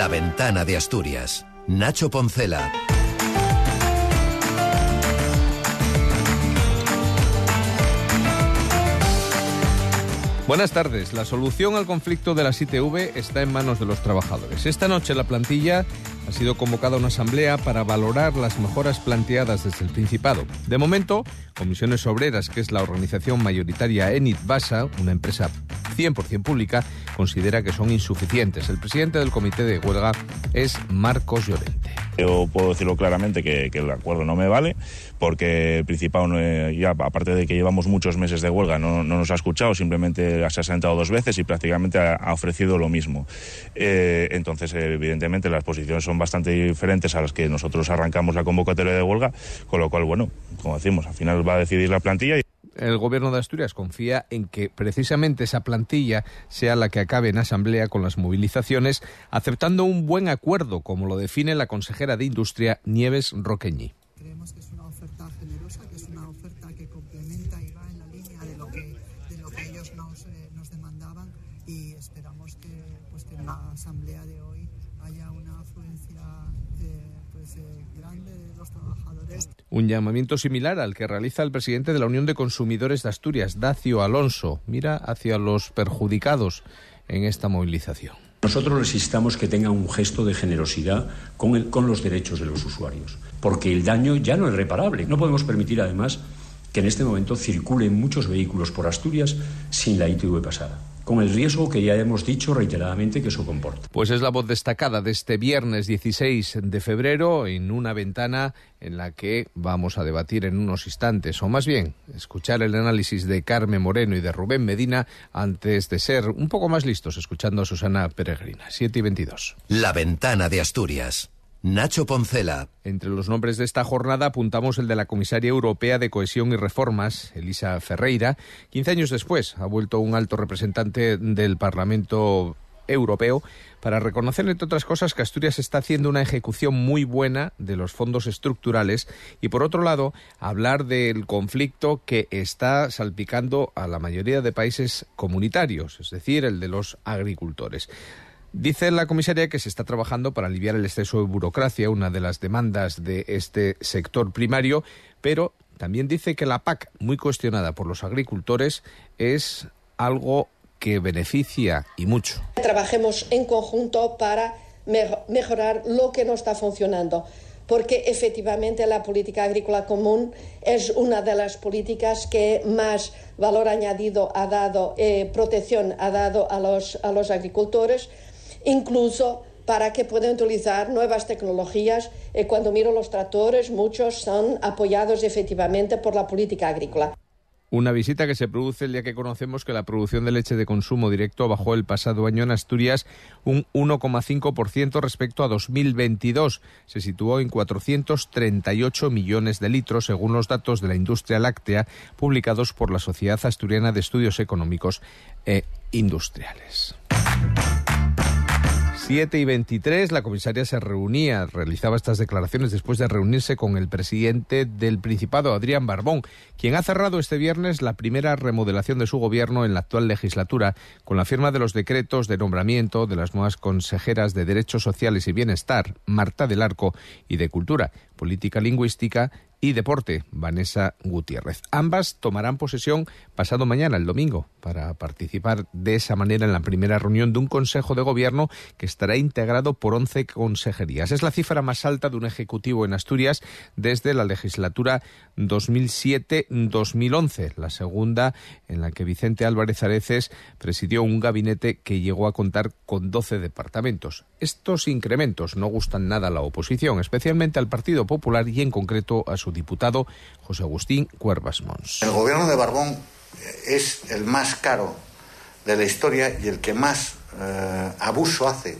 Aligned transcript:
La 0.00 0.08
ventana 0.08 0.64
de 0.64 0.78
Asturias. 0.78 1.44
Nacho 1.66 2.08
Poncela. 2.08 2.72
Buenas 10.48 10.72
tardes. 10.72 11.12
La 11.12 11.26
solución 11.26 11.76
al 11.76 11.84
conflicto 11.84 12.34
de 12.34 12.44
la 12.44 12.48
ITV 12.48 13.14
está 13.14 13.42
en 13.42 13.52
manos 13.52 13.78
de 13.78 13.84
los 13.84 14.02
trabajadores. 14.02 14.64
Esta 14.64 14.88
noche 14.88 15.14
la 15.14 15.24
plantilla 15.24 15.84
ha 16.26 16.32
sido 16.32 16.56
convocada 16.56 16.96
a 16.96 16.98
una 16.98 17.08
asamblea 17.08 17.58
para 17.58 17.84
valorar 17.84 18.34
las 18.36 18.58
mejoras 18.58 19.00
planteadas 19.00 19.64
desde 19.64 19.84
el 19.84 19.92
Principado. 19.92 20.46
De 20.66 20.78
momento, 20.78 21.24
Comisiones 21.60 22.06
Obreras, 22.06 22.48
que 22.48 22.60
es 22.60 22.72
la 22.72 22.82
organización 22.82 23.42
mayoritaria 23.42 24.14
Enit 24.14 24.38
Basa, 24.46 24.86
una 24.98 25.12
empresa 25.12 25.50
100% 25.94 26.42
pública, 26.42 26.82
considera 27.18 27.62
que 27.62 27.70
son 27.70 27.90
insuficientes. 27.90 28.70
El 28.70 28.78
presidente 28.78 29.18
del 29.18 29.30
comité 29.30 29.64
de 29.64 29.78
huelga 29.78 30.12
es 30.54 30.78
Marcos 30.88 31.46
Llorente. 31.46 31.90
Yo 32.16 32.48
puedo 32.52 32.70
decirlo 32.70 32.96
claramente 32.96 33.42
que, 33.42 33.70
el 33.72 33.90
acuerdo 33.90 34.24
no 34.24 34.36
me 34.36 34.48
vale, 34.48 34.74
porque 35.18 35.78
el 35.78 35.84
Principado, 35.84 36.28
ya, 36.70 36.90
aparte 36.90 37.34
de 37.34 37.46
que 37.46 37.54
llevamos 37.54 37.86
muchos 37.86 38.16
meses 38.16 38.40
de 38.40 38.48
huelga, 38.48 38.78
no, 38.78 39.04
nos 39.04 39.30
ha 39.30 39.34
escuchado, 39.34 39.74
simplemente 39.74 40.48
se 40.48 40.60
ha 40.60 40.62
sentado 40.62 40.96
dos 40.96 41.10
veces 41.10 41.36
y 41.38 41.44
prácticamente 41.44 41.98
ha, 41.98 42.32
ofrecido 42.32 42.78
lo 42.78 42.88
mismo. 42.88 43.26
Eh, 43.74 44.28
entonces, 44.32 44.72
evidentemente, 44.74 45.50
las 45.50 45.64
posiciones 45.64 46.04
son 46.04 46.18
bastante 46.18 46.50
diferentes 46.50 47.14
a 47.14 47.20
las 47.20 47.32
que 47.32 47.48
nosotros 47.48 47.90
arrancamos 47.90 48.34
la 48.34 48.44
convocatoria 48.44 48.92
de 48.92 49.02
huelga, 49.02 49.32
con 49.66 49.80
lo 49.80 49.90
cual, 49.90 50.04
bueno, 50.04 50.30
como 50.62 50.74
decimos, 50.74 51.06
al 51.06 51.14
final 51.14 51.42
va 51.50 51.56
a 51.56 51.58
decidir 51.58 51.90
la 51.90 52.00
plantilla. 52.00 52.36
El 52.76 52.98
gobierno 52.98 53.30
de 53.30 53.38
Asturias 53.38 53.74
confía 53.74 54.26
en 54.30 54.46
que 54.46 54.70
precisamente 54.70 55.44
esa 55.44 55.60
plantilla 55.60 56.24
sea 56.48 56.76
la 56.76 56.88
que 56.88 57.00
acabe 57.00 57.28
en 57.28 57.38
asamblea 57.38 57.88
con 57.88 58.02
las 58.02 58.16
movilizaciones, 58.16 59.02
aceptando 59.30 59.84
un 59.84 60.06
buen 60.06 60.28
acuerdo, 60.28 60.80
como 60.80 61.06
lo 61.06 61.16
define 61.16 61.54
la 61.54 61.66
consejera 61.66 62.16
de 62.16 62.24
Industria 62.24 62.80
Nieves 62.84 63.32
Roqueñi. 63.36 63.92
Creemos 64.16 64.52
que 64.52 64.60
es 64.60 64.70
una 64.72 64.86
oferta 64.86 65.28
generosa, 65.40 65.80
que 65.90 65.96
es 65.96 66.08
una 66.08 66.28
oferta 66.28 66.68
que 66.68 66.86
complementa 66.88 67.60
y 67.60 67.72
va 67.72 67.82
en 67.90 67.98
la 67.98 68.06
línea 68.06 68.40
de 68.44 68.56
lo 68.56 68.66
que, 68.68 68.96
de 69.28 69.36
lo 69.38 69.50
que 69.50 69.68
ellos 69.68 69.92
nos, 69.96 70.22
eh, 70.26 70.50
nos 70.54 70.70
demandaban 70.70 71.32
y 71.66 71.92
esperamos 71.94 72.56
que, 72.56 72.82
pues, 73.10 73.24
que 73.24 73.34
en 73.34 73.46
la 73.46 73.70
asamblea 73.72 74.24
de 74.24 74.40
hoy 74.42 74.68
haya 75.02 75.30
una 75.30 75.60
afluencia 75.60 76.22
eh, 76.80 77.12
pues, 77.32 77.56
eh, 77.56 77.84
grande 77.96 78.36
de 78.36 78.54
los 78.54 78.70
trabajadores. 78.70 79.48
Un 79.70 79.88
llamamiento 79.88 80.38
similar 80.38 80.78
al 80.78 80.94
que 80.94 81.06
realiza 81.06 81.42
el 81.42 81.52
presidente 81.52 81.92
de 81.92 81.98
la 81.98 82.06
Unión 82.06 82.26
de 82.26 82.34
Consumidores 82.34 83.02
de 83.02 83.08
Asturias, 83.08 83.60
Dacio 83.60 84.02
Alonso. 84.02 84.60
Mira 84.66 84.96
hacia 84.96 85.38
los 85.38 85.70
perjudicados 85.70 86.62
en 87.08 87.24
esta 87.24 87.48
movilización. 87.48 88.14
Nosotros 88.42 88.78
necesitamos 88.78 89.36
que 89.36 89.48
tenga 89.48 89.70
un 89.70 89.88
gesto 89.88 90.24
de 90.24 90.32
generosidad 90.32 91.10
con, 91.36 91.56
el, 91.56 91.68
con 91.68 91.86
los 91.86 92.02
derechos 92.02 92.40
de 92.40 92.46
los 92.46 92.64
usuarios, 92.64 93.18
porque 93.40 93.70
el 93.70 93.84
daño 93.84 94.16
ya 94.16 94.36
no 94.36 94.48
es 94.48 94.54
reparable. 94.54 95.04
No 95.04 95.18
podemos 95.18 95.44
permitir, 95.44 95.80
además, 95.82 96.20
que 96.72 96.80
en 96.80 96.86
este 96.86 97.04
momento 97.04 97.36
circulen 97.36 97.94
muchos 98.00 98.28
vehículos 98.28 98.70
por 98.70 98.86
Asturias 98.86 99.36
sin 99.70 99.98
la 99.98 100.08
ITV 100.08 100.40
pasada 100.40 100.78
con 101.10 101.20
el 101.20 101.34
riesgo 101.34 101.68
que 101.68 101.82
ya 101.82 101.96
hemos 101.96 102.24
dicho 102.24 102.54
reiteradamente 102.54 103.20
que 103.20 103.30
eso 103.30 103.44
comporta. 103.44 103.88
Pues 103.90 104.10
es 104.10 104.20
la 104.20 104.28
voz 104.28 104.46
destacada 104.46 105.02
de 105.02 105.10
este 105.10 105.38
viernes 105.38 105.88
16 105.88 106.58
de 106.62 106.80
febrero 106.80 107.48
en 107.48 107.72
una 107.72 107.92
ventana 107.92 108.54
en 108.78 108.96
la 108.96 109.10
que 109.10 109.48
vamos 109.54 109.98
a 109.98 110.04
debatir 110.04 110.44
en 110.44 110.56
unos 110.56 110.86
instantes, 110.86 111.42
o 111.42 111.48
más 111.48 111.66
bien 111.66 111.94
escuchar 112.14 112.62
el 112.62 112.76
análisis 112.76 113.26
de 113.26 113.42
Carmen 113.42 113.82
Moreno 113.82 114.14
y 114.14 114.20
de 114.20 114.30
Rubén 114.30 114.64
Medina 114.64 115.08
antes 115.32 115.88
de 115.88 115.98
ser 115.98 116.28
un 116.28 116.48
poco 116.48 116.68
más 116.68 116.86
listos 116.86 117.16
escuchando 117.16 117.62
a 117.62 117.64
Susana 117.64 118.08
Peregrina. 118.08 118.66
7 118.68 119.00
y 119.00 119.02
22. 119.02 119.56
La 119.66 119.92
ventana 119.92 120.48
de 120.48 120.60
Asturias. 120.60 121.28
Nacho 121.62 122.06
Poncela. 122.06 122.68
Entre 122.84 123.10
los 123.10 123.28
nombres 123.28 123.58
de 123.58 123.66
esta 123.66 123.84
jornada 123.84 124.26
apuntamos 124.26 124.78
el 124.78 124.88
de 124.88 124.96
la 124.96 125.04
comisaria 125.04 125.50
europea 125.50 125.98
de 125.98 126.08
Cohesión 126.08 126.52
y 126.52 126.56
Reformas, 126.56 127.32
Elisa 127.34 127.78
Ferreira. 127.80 128.38
Quince 128.70 128.92
años 128.92 129.10
después 129.10 129.56
ha 129.58 129.66
vuelto 129.66 129.98
un 129.98 130.14
alto 130.14 130.36
representante 130.36 131.18
del 131.18 131.58
Parlamento 131.58 132.56
Europeo 132.88 133.42
para 133.80 134.00
reconocer, 134.00 134.48
entre 134.48 134.64
otras 134.64 134.86
cosas, 134.86 135.12
que 135.12 135.20
Asturias 135.20 135.58
está 135.58 135.78
haciendo 135.78 136.08
una 136.08 136.22
ejecución 136.22 136.72
muy 136.72 137.04
buena 137.04 137.52
de 137.58 137.76
los 137.76 137.92
fondos 137.92 138.26
estructurales 138.26 139.06
y, 139.42 139.48
por 139.48 139.62
otro 139.62 139.82
lado, 139.82 140.14
hablar 140.38 140.86
del 140.86 141.26
conflicto 141.26 142.00
que 142.06 142.26
está 142.30 142.90
salpicando 142.90 143.70
a 143.74 143.86
la 143.86 143.98
mayoría 143.98 144.40
de 144.40 144.52
países 144.52 145.04
comunitarios, 145.14 146.00
es 146.00 146.08
decir, 146.08 146.46
el 146.46 146.58
de 146.58 146.68
los 146.68 146.96
agricultores. 147.04 147.90
Dice 148.52 148.90
la 148.90 149.06
comisaria 149.06 149.48
que 149.48 149.60
se 149.60 149.68
está 149.68 149.84
trabajando 149.84 150.34
para 150.34 150.48
aliviar 150.48 150.74
el 150.74 150.84
exceso 150.84 151.18
de 151.18 151.26
burocracia, 151.26 151.88
una 151.88 152.10
de 152.10 152.18
las 152.18 152.40
demandas 152.40 153.04
de 153.04 153.24
este 153.28 153.76
sector 153.80 154.32
primario, 154.32 154.82
pero 155.20 155.52
también 155.78 156.08
dice 156.08 156.34
que 156.34 156.46
la 156.46 156.58
PAC, 156.58 156.90
muy 156.98 157.16
cuestionada 157.16 157.72
por 157.72 157.86
los 157.86 158.02
agricultores, 158.02 158.82
es 159.18 159.68
algo 159.96 160.48
que 160.80 160.98
beneficia 160.98 161.86
y 161.96 162.06
mucho. 162.06 162.42
Trabajemos 162.60 163.28
en 163.30 163.44
conjunto 163.44 164.16
para 164.18 164.54
mejorar 165.28 165.82
lo 165.86 166.10
que 166.10 166.24
no 166.24 166.34
está 166.34 166.56
funcionando, 166.56 167.26
porque 167.68 168.04
efectivamente 168.06 168.84
la 168.86 169.04
política 169.04 169.44
agrícola 169.44 169.86
común 169.86 170.34
es 170.62 170.90
una 170.90 171.22
de 171.22 171.36
las 171.36 171.56
políticas 171.56 172.26
que 172.26 172.62
más 172.66 173.12
valor 173.38 173.68
añadido 173.68 174.32
ha 174.34 174.48
dado, 174.48 174.96
eh, 174.98 175.30
protección 175.32 175.94
ha 176.00 176.10
dado 176.10 176.50
a 176.50 176.58
los, 176.58 176.98
a 177.04 177.12
los 177.12 177.30
agricultores 177.30 178.10
incluso 178.64 179.42
para 179.66 179.92
que 179.92 180.04
puedan 180.04 180.34
utilizar 180.34 180.90
nuevas 180.90 181.26
tecnologías. 181.26 182.10
Eh, 182.34 182.46
cuando 182.46 182.72
miro 182.72 182.92
los 182.92 183.10
tractores, 183.10 183.70
muchos 183.70 184.22
son 184.22 184.58
apoyados 184.62 185.22
efectivamente 185.22 185.96
por 185.96 186.14
la 186.14 186.26
política 186.26 186.68
agrícola. 186.68 187.14
Una 187.72 187.92
visita 187.92 188.26
que 188.26 188.34
se 188.34 188.48
produce 188.48 188.86
el 188.86 188.92
día 188.92 189.04
que 189.04 189.14
conocemos 189.14 189.64
que 189.64 189.72
la 189.72 189.84
producción 189.84 190.24
de 190.24 190.32
leche 190.32 190.56
de 190.56 190.66
consumo 190.66 191.08
directo 191.08 191.46
bajó 191.46 191.74
el 191.74 191.84
pasado 191.84 192.26
año 192.26 192.42
en 192.42 192.50
Asturias 192.50 193.06
un 193.44 193.64
1,5% 193.72 195.00
respecto 195.00 195.44
a 195.44 195.48
2022. 195.48 196.62
Se 196.86 197.00
situó 197.00 197.38
en 197.38 197.48
438 197.48 199.10
millones 199.10 199.60
de 199.60 199.68
litros, 199.68 200.06
según 200.06 200.32
los 200.32 200.48
datos 200.48 200.80
de 200.80 200.88
la 200.88 200.96
industria 200.96 201.38
láctea 201.38 201.86
publicados 202.16 202.72
por 202.72 202.90
la 202.90 202.98
Sociedad 202.98 203.38
Asturiana 203.44 203.92
de 203.92 204.00
Estudios 204.00 204.40
Económicos 204.40 205.00
e 205.46 205.62
Industriales. 205.92 206.96
7 209.10 209.40
y 209.40 209.44
23, 209.44 210.12
la 210.12 210.22
comisaria 210.22 210.64
se 210.64 210.78
reunía, 210.78 211.44
realizaba 211.46 211.96
estas 211.96 212.16
declaraciones 212.16 212.70
después 212.70 212.96
de 212.96 213.08
reunirse 213.08 213.56
con 213.56 213.76
el 213.76 213.88
presidente 213.88 214.66
del 214.66 215.00
Principado, 215.00 215.52
Adrián 215.52 215.84
Barbón, 215.84 216.22
quien 216.56 216.76
ha 216.76 216.82
cerrado 216.84 217.18
este 217.18 217.36
viernes 217.36 217.82
la 217.82 217.94
primera 217.94 218.36
remodelación 218.36 219.00
de 219.00 219.08
su 219.08 219.18
gobierno 219.18 219.64
en 219.64 219.74
la 219.74 219.80
actual 219.80 220.06
legislatura, 220.06 220.76
con 221.02 221.16
la 221.16 221.24
firma 221.24 221.50
de 221.50 221.58
los 221.58 221.72
decretos 221.72 222.28
de 222.28 222.38
nombramiento 222.38 223.08
de 223.08 223.16
las 223.16 223.34
nuevas 223.34 223.56
consejeras 223.56 224.32
de 224.32 224.44
Derechos 224.44 224.84
Sociales 224.84 225.26
y 225.26 225.32
Bienestar, 225.32 225.96
Marta 226.06 226.46
del 226.46 226.62
Arco, 226.62 226.94
y 227.26 227.36
de 227.36 227.48
Cultura, 227.48 227.90
Política 228.14 228.60
Lingüística 228.60 229.32
y 229.60 229.74
Deporte, 229.74 230.24
Vanessa 230.30 230.94
Gutiérrez. 231.04 231.60
Ambas 231.70 232.16
tomarán 232.18 232.56
posesión 232.56 233.04
pasado 233.34 233.66
mañana, 233.66 233.98
el 233.98 234.06
domingo, 234.06 234.46
para 234.60 234.94
participar 234.94 235.66
de 235.72 235.96
esa 235.96 236.14
manera 236.16 236.46
en 236.46 236.52
la 236.52 236.60
primera 236.60 236.98
reunión 236.98 237.32
de 237.32 237.38
un 237.38 237.46
Consejo 237.46 237.94
de 237.94 238.02
Gobierno 238.02 238.50
que 238.78 238.86
estará 238.86 239.16
integrado 239.16 239.74
por 239.74 239.94
11 239.94 240.26
consejerías. 240.26 241.12
Es 241.12 241.22
la 241.22 241.30
cifra 241.30 241.62
más 241.62 241.84
alta 241.84 242.08
de 242.08 242.16
un 242.16 242.26
Ejecutivo 242.26 242.84
en 242.84 242.94
Asturias 242.94 243.42
desde 243.76 244.14
la 244.14 244.24
legislatura 244.24 245.04
2007-2011, 245.36 247.54
la 247.56 247.70
segunda 247.70 248.34
en 248.68 248.80
la 248.80 248.90
que 248.90 249.04
Vicente 249.04 249.44
Álvarez 249.44 249.82
Areces 249.82 250.32
presidió 250.58 251.02
un 251.02 251.20
gabinete 251.20 251.78
que 251.78 252.00
llegó 252.00 252.26
a 252.26 252.32
contar 252.32 252.72
con 252.86 253.10
12 253.10 253.38
departamentos. 253.38 254.24
Estos 254.38 254.88
incrementos 254.88 255.56
no 255.56 255.66
gustan 255.66 256.08
nada 256.08 256.28
a 256.28 256.30
la 256.30 256.40
oposición, 256.40 257.00
especialmente 257.00 257.58
al 257.58 257.68
Partido 257.68 258.06
Popular 258.06 258.48
y 258.48 258.62
en 258.62 258.70
concreto 258.70 259.24
a 259.26 259.36
su 259.36 259.49
diputado 259.50 260.06
José 260.42 260.62
Agustín 260.62 261.06
Cuervas 261.18 261.62
Mons. 261.62 262.02
El 262.02 262.10
gobierno 262.10 262.46
de 262.48 262.56
Barbón 262.56 262.98
es 263.66 264.10
el 264.10 264.24
más 264.24 264.56
caro 264.56 264.96
de 265.64 265.76
la 265.76 265.84
historia 265.84 266.38
y 266.40 266.48
el 266.48 266.60
que 266.60 266.74
más 266.74 267.14
eh, 267.38 267.92
abuso 267.98 268.48
hace 268.48 268.78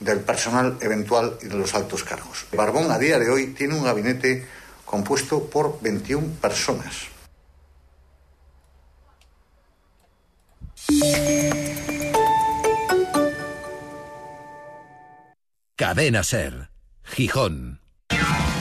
del 0.00 0.20
personal 0.20 0.78
eventual 0.80 1.38
y 1.42 1.46
de 1.46 1.54
los 1.54 1.74
altos 1.74 2.04
cargos. 2.04 2.46
Barbón 2.52 2.90
a 2.90 2.98
día 2.98 3.18
de 3.18 3.30
hoy 3.30 3.48
tiene 3.48 3.74
un 3.74 3.84
gabinete 3.84 4.46
compuesto 4.84 5.44
por 5.44 5.80
21 5.80 6.26
personas. 6.40 7.12
Cadena 15.76 16.22
Ser, 16.22 16.70
Gijón. 17.04 17.81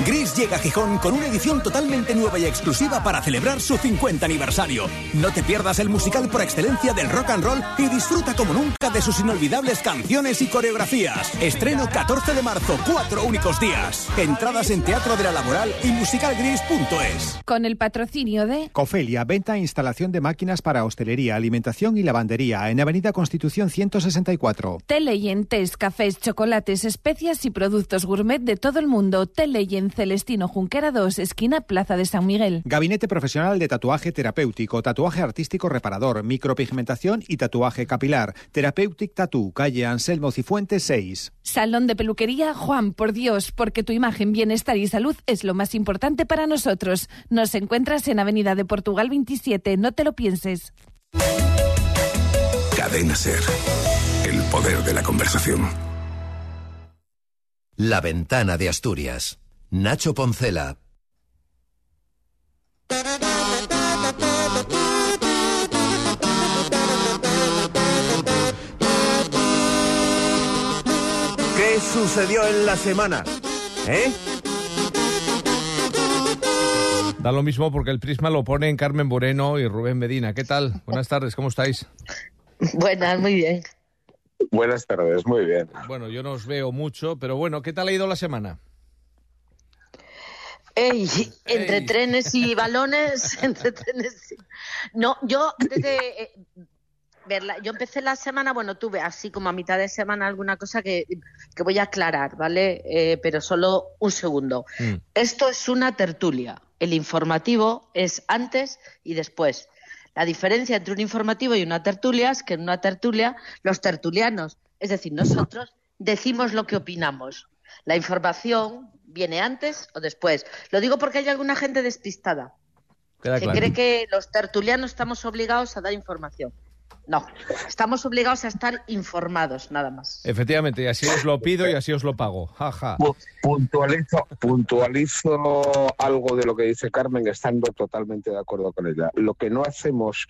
Gris 0.05 0.35
llega 0.35 0.55
a 0.55 0.59
Gijón 0.59 0.97
con 0.97 1.13
una 1.13 1.27
edición 1.27 1.61
totalmente 1.61 2.15
nueva 2.15 2.39
y 2.39 2.45
exclusiva 2.45 3.03
para 3.03 3.21
celebrar 3.21 3.61
su 3.61 3.77
50 3.77 4.25
aniversario. 4.25 4.87
No 5.13 5.31
te 5.31 5.43
pierdas 5.43 5.77
el 5.79 5.89
musical 5.89 6.27
por 6.29 6.41
excelencia 6.41 6.93
del 6.93 7.09
rock 7.09 7.29
and 7.29 7.43
roll 7.43 7.63
y 7.77 7.87
disfruta 7.87 8.33
como 8.33 8.53
nunca 8.53 8.89
de 8.89 9.01
sus 9.01 9.19
inolvidables 9.19 9.79
canciones 9.79 10.41
y 10.41 10.47
coreografías. 10.47 11.31
Estreno 11.41 11.87
14 11.87 12.33
de 12.33 12.41
marzo, 12.41 12.79
cuatro 12.91 13.23
únicos 13.23 13.59
días. 13.59 14.07
Entradas 14.17 14.71
en 14.71 14.81
Teatro 14.81 15.15
de 15.17 15.23
la 15.23 15.31
Laboral 15.31 15.71
y 15.83 15.87
musicalgris.es. 15.89 17.39
Con 17.45 17.65
el 17.65 17.77
patrocinio 17.77 18.47
de 18.47 18.69
Cofelia, 18.71 19.23
venta 19.23 19.55
e 19.55 19.59
instalación 19.59 20.11
de 20.11 20.21
máquinas 20.21 20.61
para 20.61 20.83
hostelería, 20.83 21.35
alimentación 21.35 21.97
y 21.97 22.03
lavandería 22.03 22.69
en 22.71 22.79
Avenida 22.81 23.11
Constitución 23.13 23.69
164. 23.69 24.79
Teleyentes, 24.87 25.77
cafés, 25.77 26.19
chocolates, 26.19 26.85
especias 26.85 27.45
y 27.45 27.51
productos 27.51 28.05
gourmet 28.05 28.41
de 28.41 28.57
todo 28.57 28.79
el 28.79 28.87
mundo. 28.87 29.27
Celestino 29.91 30.47
Junquera 30.47 30.91
2, 30.91 31.19
esquina 31.19 31.61
Plaza 31.61 31.97
de 31.97 32.05
San 32.05 32.25
Miguel. 32.25 32.61
Gabinete 32.65 33.07
profesional 33.07 33.59
de 33.59 33.67
tatuaje 33.67 34.11
terapéutico, 34.11 34.81
tatuaje 34.81 35.21
artístico 35.21 35.69
reparador, 35.69 36.23
micropigmentación 36.23 37.23
y 37.27 37.37
tatuaje 37.37 37.85
capilar. 37.85 38.33
Therapeutic 38.51 39.13
Tattoo, 39.13 39.51
calle 39.51 39.85
Anselmo 39.85 40.31
Cifuentes 40.31 40.83
6. 40.83 41.31
Salón 41.41 41.87
de 41.87 41.95
peluquería 41.95 42.53
Juan, 42.53 42.93
por 42.93 43.13
Dios, 43.13 43.51
porque 43.51 43.83
tu 43.83 43.93
imagen, 43.93 44.31
bienestar 44.31 44.77
y 44.77 44.87
salud 44.87 45.15
es 45.27 45.43
lo 45.43 45.53
más 45.53 45.75
importante 45.75 46.25
para 46.25 46.47
nosotros. 46.47 47.09
Nos 47.29 47.53
encuentras 47.55 48.07
en 48.07 48.19
Avenida 48.19 48.55
de 48.55 48.65
Portugal 48.65 49.09
27, 49.09 49.77
no 49.77 49.91
te 49.91 50.03
lo 50.03 50.13
pienses. 50.13 50.73
Cadena 52.75 53.15
Ser. 53.15 53.41
El 54.25 54.41
poder 54.51 54.83
de 54.83 54.93
la 54.93 55.03
conversación. 55.03 55.67
La 57.75 57.99
ventana 57.99 58.57
de 58.57 58.69
Asturias. 58.69 59.40
Nacho 59.73 60.13
Poncela. 60.13 60.77
¿Qué 71.55 71.79
sucedió 71.79 72.45
en 72.45 72.65
la 72.65 72.75
semana? 72.75 73.23
¿Eh? 73.87 74.11
Da 77.19 77.31
lo 77.31 77.41
mismo 77.41 77.71
porque 77.71 77.91
el 77.91 78.01
prisma 78.01 78.29
lo 78.29 78.43
ponen 78.43 78.75
Carmen 78.75 79.07
Moreno 79.07 79.57
y 79.57 79.69
Rubén 79.69 79.97
Medina. 79.97 80.33
¿Qué 80.33 80.43
tal? 80.43 80.81
Buenas 80.85 81.07
tardes, 81.07 81.33
¿cómo 81.33 81.47
estáis? 81.47 81.87
Buenas, 82.73 83.21
muy 83.21 83.35
bien. 83.35 83.63
Buenas 84.51 84.85
tardes, 84.85 85.25
muy 85.25 85.45
bien. 85.45 85.69
Bueno, 85.87 86.09
yo 86.09 86.23
no 86.23 86.33
os 86.33 86.45
veo 86.45 86.73
mucho, 86.73 87.17
pero 87.17 87.37
bueno, 87.37 87.61
¿qué 87.61 87.71
tal 87.71 87.87
ha 87.87 87.93
ido 87.93 88.05
la 88.05 88.17
semana? 88.17 88.59
Ey, 90.75 91.09
entre 91.45 91.77
Ey. 91.77 91.85
trenes 91.85 92.33
y 92.35 92.55
balones, 92.55 93.37
entre 93.43 93.71
trenes. 93.71 94.31
y- 94.31 94.35
No, 94.93 95.17
yo 95.21 95.53
antes 95.59 95.81
de 95.81 95.95
eh, 95.97 96.31
verla, 97.25 97.57
yo 97.61 97.71
empecé 97.71 98.01
la 98.01 98.15
semana, 98.15 98.53
bueno, 98.53 98.75
tuve 98.77 98.99
así 98.99 99.29
como 99.31 99.49
a 99.49 99.53
mitad 99.53 99.77
de 99.77 99.89
semana 99.89 100.27
alguna 100.27 100.57
cosa 100.57 100.81
que, 100.81 101.05
que 101.55 101.63
voy 101.63 101.77
a 101.79 101.83
aclarar, 101.83 102.35
¿vale? 102.35 102.81
Eh, 102.85 103.17
pero 103.21 103.41
solo 103.41 103.87
un 103.99 104.11
segundo. 104.11 104.65
Esto 105.13 105.49
es 105.49 105.69
una 105.69 105.95
tertulia. 105.95 106.61
El 106.79 106.93
informativo 106.93 107.89
es 107.93 108.23
antes 108.27 108.79
y 109.03 109.13
después. 109.13 109.69
La 110.15 110.25
diferencia 110.25 110.75
entre 110.77 110.93
un 110.93 110.99
informativo 110.99 111.55
y 111.55 111.63
una 111.63 111.83
tertulia 111.83 112.31
es 112.31 112.43
que 112.43 112.55
en 112.55 112.61
una 112.61 112.81
tertulia 112.81 113.35
los 113.63 113.79
tertulianos, 113.81 114.57
es 114.79 114.89
decir, 114.89 115.13
nosotros, 115.13 115.73
decimos 115.99 116.53
lo 116.53 116.65
que 116.65 116.75
opinamos. 116.75 117.47
La 117.85 117.95
información 117.95 118.89
viene 119.11 119.41
antes 119.41 119.87
o 119.93 119.99
después. 119.99 120.45
Lo 120.71 120.79
digo 120.81 120.97
porque 120.97 121.19
hay 121.19 121.29
alguna 121.29 121.55
gente 121.55 121.81
despistada 121.83 122.53
Queda 123.21 123.35
que 123.39 123.45
claro. 123.45 123.59
cree 123.59 123.73
que 123.73 124.07
los 124.11 124.31
tertulianos 124.31 124.91
estamos 124.91 125.25
obligados 125.25 125.77
a 125.77 125.81
dar 125.81 125.93
información. 125.93 126.51
No, 127.07 127.25
estamos 127.67 128.05
obligados 128.05 128.45
a 128.45 128.47
estar 128.47 128.83
informados, 128.87 129.71
nada 129.71 129.89
más. 129.89 130.21
Efectivamente, 130.23 130.83
y 130.83 130.87
así 130.87 131.07
os 131.07 131.23
lo 131.25 131.39
pido 131.41 131.67
y 131.67 131.73
así 131.73 131.91
os 131.91 132.03
lo 132.03 132.15
pago. 132.15 132.47
Jaja. 132.47 132.95
Pu- 132.97 133.15
Puntualizo, 133.41 134.27
puntualizo 134.39 135.93
algo 135.97 136.35
de 136.35 136.45
lo 136.45 136.55
que 136.55 136.63
dice 136.63 136.91
Carmen, 136.91 137.27
estando 137.27 137.71
totalmente 137.71 138.29
de 138.31 138.39
acuerdo 138.39 138.71
con 138.71 138.87
ella. 138.87 139.09
Lo 139.15 139.33
que 139.33 139.49
no 139.49 139.63
hacemos, 139.63 140.27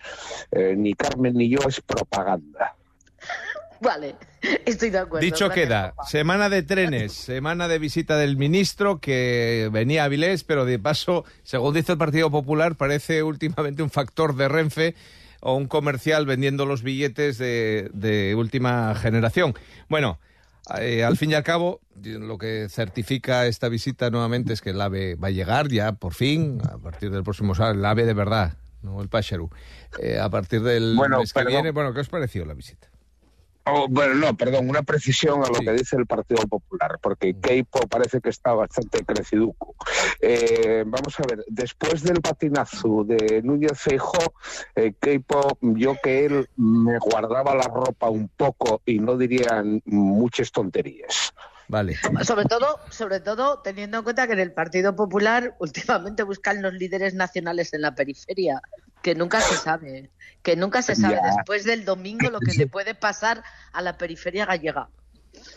eh, 0.50 0.74
ni 0.76 0.94
Carmen 0.94 1.34
ni 1.34 1.48
yo, 1.50 1.58
es 1.68 1.80
propaganda. 1.80 2.74
Vale, 3.82 4.14
estoy 4.64 4.90
de 4.90 4.98
acuerdo. 4.98 5.24
Dicho 5.24 5.46
gracias, 5.46 5.66
queda, 5.66 5.90
papá. 5.90 6.08
semana 6.08 6.48
de 6.48 6.62
trenes, 6.62 7.12
semana 7.12 7.68
de 7.68 7.78
visita 7.78 8.16
del 8.16 8.36
ministro 8.36 9.00
que 9.00 9.68
venía 9.72 10.02
a 10.02 10.04
Avilés, 10.06 10.44
pero 10.44 10.64
de 10.64 10.78
paso, 10.78 11.24
según 11.42 11.74
dice 11.74 11.92
el 11.92 11.98
Partido 11.98 12.30
Popular, 12.30 12.76
parece 12.76 13.22
últimamente 13.22 13.82
un 13.82 13.90
factor 13.90 14.36
de 14.36 14.48
Renfe 14.48 14.94
o 15.40 15.56
un 15.56 15.66
comercial 15.66 16.24
vendiendo 16.24 16.64
los 16.66 16.82
billetes 16.82 17.36
de, 17.38 17.90
de 17.92 18.36
última 18.36 18.94
generación. 18.94 19.54
Bueno, 19.88 20.20
eh, 20.78 21.02
al 21.02 21.16
fin 21.16 21.32
y 21.32 21.34
al 21.34 21.42
cabo, 21.42 21.80
lo 22.00 22.38
que 22.38 22.68
certifica 22.68 23.46
esta 23.46 23.68
visita 23.68 24.10
nuevamente 24.10 24.52
es 24.52 24.60
que 24.60 24.70
el 24.70 24.80
AVE 24.80 25.16
va 25.16 25.28
a 25.28 25.30
llegar 25.32 25.68
ya, 25.68 25.92
por 25.92 26.14
fin, 26.14 26.60
a 26.72 26.78
partir 26.78 27.10
del 27.10 27.24
próximo 27.24 27.56
sábado, 27.56 27.74
el 27.74 27.84
AVE 27.84 28.06
de 28.06 28.14
verdad, 28.14 28.54
no 28.82 29.02
el 29.02 29.08
Pacharu. 29.08 29.50
Eh, 29.98 30.20
a 30.20 30.30
partir 30.30 30.62
del 30.62 30.94
Bueno, 30.94 31.18
mes 31.18 31.32
que 31.32 31.44
viene, 31.44 31.72
bueno, 31.72 31.92
¿qué 31.92 32.00
os 32.00 32.08
pareció 32.08 32.44
la 32.44 32.54
visita? 32.54 32.91
Oh, 33.64 33.86
bueno, 33.88 34.14
no, 34.14 34.36
perdón, 34.36 34.68
una 34.68 34.82
precisión 34.82 35.44
a 35.44 35.48
lo 35.48 35.60
que 35.60 35.72
dice 35.72 35.96
el 35.96 36.06
Partido 36.06 36.42
Popular, 36.48 36.98
porque 37.00 37.34
Keipo 37.40 37.86
parece 37.86 38.20
que 38.20 38.30
está 38.30 38.54
bastante 38.54 39.04
creciduco. 39.04 39.76
Eh, 40.20 40.82
vamos 40.84 41.18
a 41.20 41.22
ver, 41.28 41.44
después 41.46 42.02
del 42.02 42.20
patinazo 42.20 43.04
de 43.04 43.40
Núñez 43.42 43.78
Feijó, 43.78 44.34
eh, 44.74 44.94
Keipo, 45.00 45.58
yo 45.60 45.94
que 46.02 46.26
él 46.26 46.48
me 46.56 46.98
guardaba 46.98 47.54
la 47.54 47.62
ropa 47.64 48.10
un 48.10 48.28
poco 48.28 48.82
y 48.84 48.98
no 48.98 49.16
diría 49.16 49.62
muchas 49.84 50.50
tonterías. 50.50 51.32
Vale. 51.68 51.96
Sobre 52.24 52.44
todo, 52.44 52.80
sobre 52.90 53.20
todo 53.20 53.60
teniendo 53.60 53.98
en 53.98 54.04
cuenta 54.04 54.26
que 54.26 54.34
en 54.34 54.40
el 54.40 54.52
Partido 54.52 54.94
Popular 54.94 55.56
últimamente 55.58 56.22
buscan 56.22 56.60
los 56.60 56.74
líderes 56.74 57.14
nacionales 57.14 57.72
en 57.72 57.82
la 57.82 57.94
periferia, 57.94 58.60
que 59.02 59.14
nunca 59.14 59.40
se 59.40 59.56
sabe, 59.56 60.10
que 60.42 60.56
nunca 60.56 60.82
se 60.82 60.94
sabe 60.94 61.16
Ya. 61.16 61.36
después 61.36 61.64
del 61.64 61.84
domingo 61.84 62.30
lo 62.30 62.40
que 62.40 62.52
le 62.54 62.66
puede 62.66 62.94
pasar 62.94 63.42
a 63.72 63.82
la 63.82 63.96
periferia 63.98 64.46
gallega. 64.46 64.88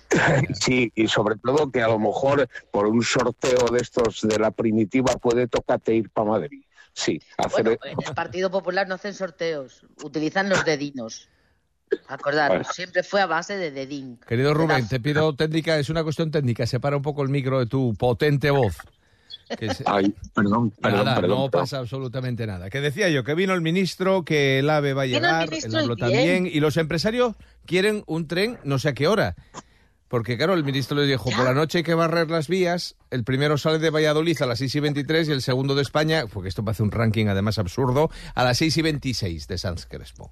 Sí, 0.60 0.92
y 0.96 1.08
sobre 1.08 1.36
todo 1.38 1.70
que 1.70 1.82
a 1.82 1.88
lo 1.88 2.00
mejor 2.00 2.48
por 2.72 2.88
un 2.88 3.04
sorteo 3.04 3.68
de 3.72 3.80
estos 3.80 4.22
de 4.22 4.40
la 4.40 4.52
primitiva 4.52 5.14
puede 5.16 5.48
tocarte 5.48 5.94
ir 5.94 6.10
para 6.10 6.30
Madrid. 6.30 6.64
Sí, 6.94 7.22
hacer... 7.38 7.64
Bueno, 7.64 7.78
en 7.84 8.08
el 8.08 8.14
Partido 8.16 8.50
Popular 8.50 8.88
no 8.88 8.96
hacen 8.96 9.14
sorteos, 9.14 9.86
utilizan 10.02 10.48
los 10.50 10.64
dedinos. 10.64 11.28
Acordaros, 12.08 12.58
Bueno. 12.60 12.74
siempre 12.74 13.04
fue 13.04 13.22
a 13.22 13.26
base 13.26 13.58
de 13.58 13.72
dedín. 13.72 14.20
Querido 14.28 14.54
Rubén, 14.54 14.88
te 14.88 15.00
pido 15.00 15.36
técnica, 15.36 15.78
es 15.78 15.90
una 15.90 16.04
cuestión 16.04 16.32
técnica, 16.32 16.66
separa 16.66 16.96
un 16.96 17.04
poco 17.04 17.22
el 17.22 17.30
micro 17.30 17.60
de 17.60 17.66
tu 17.68 17.94
potente 17.96 18.50
voz. 18.50 18.78
Que 19.60 19.74
se- 19.74 19.84
Ay, 19.86 20.14
perdón, 20.34 20.72
perdón, 20.72 21.06
nada, 21.06 21.22
perdón, 21.22 21.38
no 21.38 21.50
perdón. 21.50 21.64
pasa 21.64 21.78
absolutamente 21.80 22.48
nada. 22.48 22.70
Que 22.70 22.82
decía 22.82 23.10
yo, 23.10 23.24
que 23.24 23.36
vino 23.36 23.54
el 23.54 23.62
ministro, 23.62 24.24
que 24.26 24.60
el 24.60 24.70
AVE 24.70 24.94
va 24.94 25.04
a 25.04 25.06
el 25.06 25.12
llegar, 25.12 25.50
habló 25.76 25.94
y 25.94 25.98
también, 25.98 26.48
y 26.48 26.60
los 26.60 26.78
empresarios 26.78 27.36
quieren 27.66 28.04
un 28.08 28.28
tren 28.28 28.58
no 28.64 28.80
sé 28.80 28.90
a 28.90 28.94
qué 28.94 29.08
hora. 29.08 29.36
Porque 30.08 30.38
claro, 30.38 30.54
el 30.54 30.64
ministro 30.64 30.96
les 30.98 31.08
dijo, 31.08 31.32
por 31.32 31.44
la 31.46 31.54
noche 31.54 31.80
hay 31.80 31.84
que 31.84 31.96
barrer 31.96 32.30
las 32.30 32.48
vías, 32.48 32.96
el 33.10 33.24
primero 33.24 33.58
sale 33.58 33.80
de 33.80 33.90
Valladolid 33.90 34.40
a 34.42 34.46
las 34.46 34.60
6 34.60 34.76
y 34.76 34.80
23 34.80 35.28
y 35.28 35.32
el 35.32 35.42
segundo 35.42 35.74
de 35.76 35.82
España, 35.82 36.26
porque 36.32 36.48
esto 36.50 36.64
parece 36.64 36.84
un 36.84 36.92
ranking 36.92 37.26
además 37.28 37.58
absurdo, 37.58 38.12
a 38.36 38.44
las 38.44 38.58
6 38.60 38.78
y 38.78 38.82
26 38.84 39.48
de 39.48 39.58
Sanz 39.58 39.88
Crespo. 39.88 40.32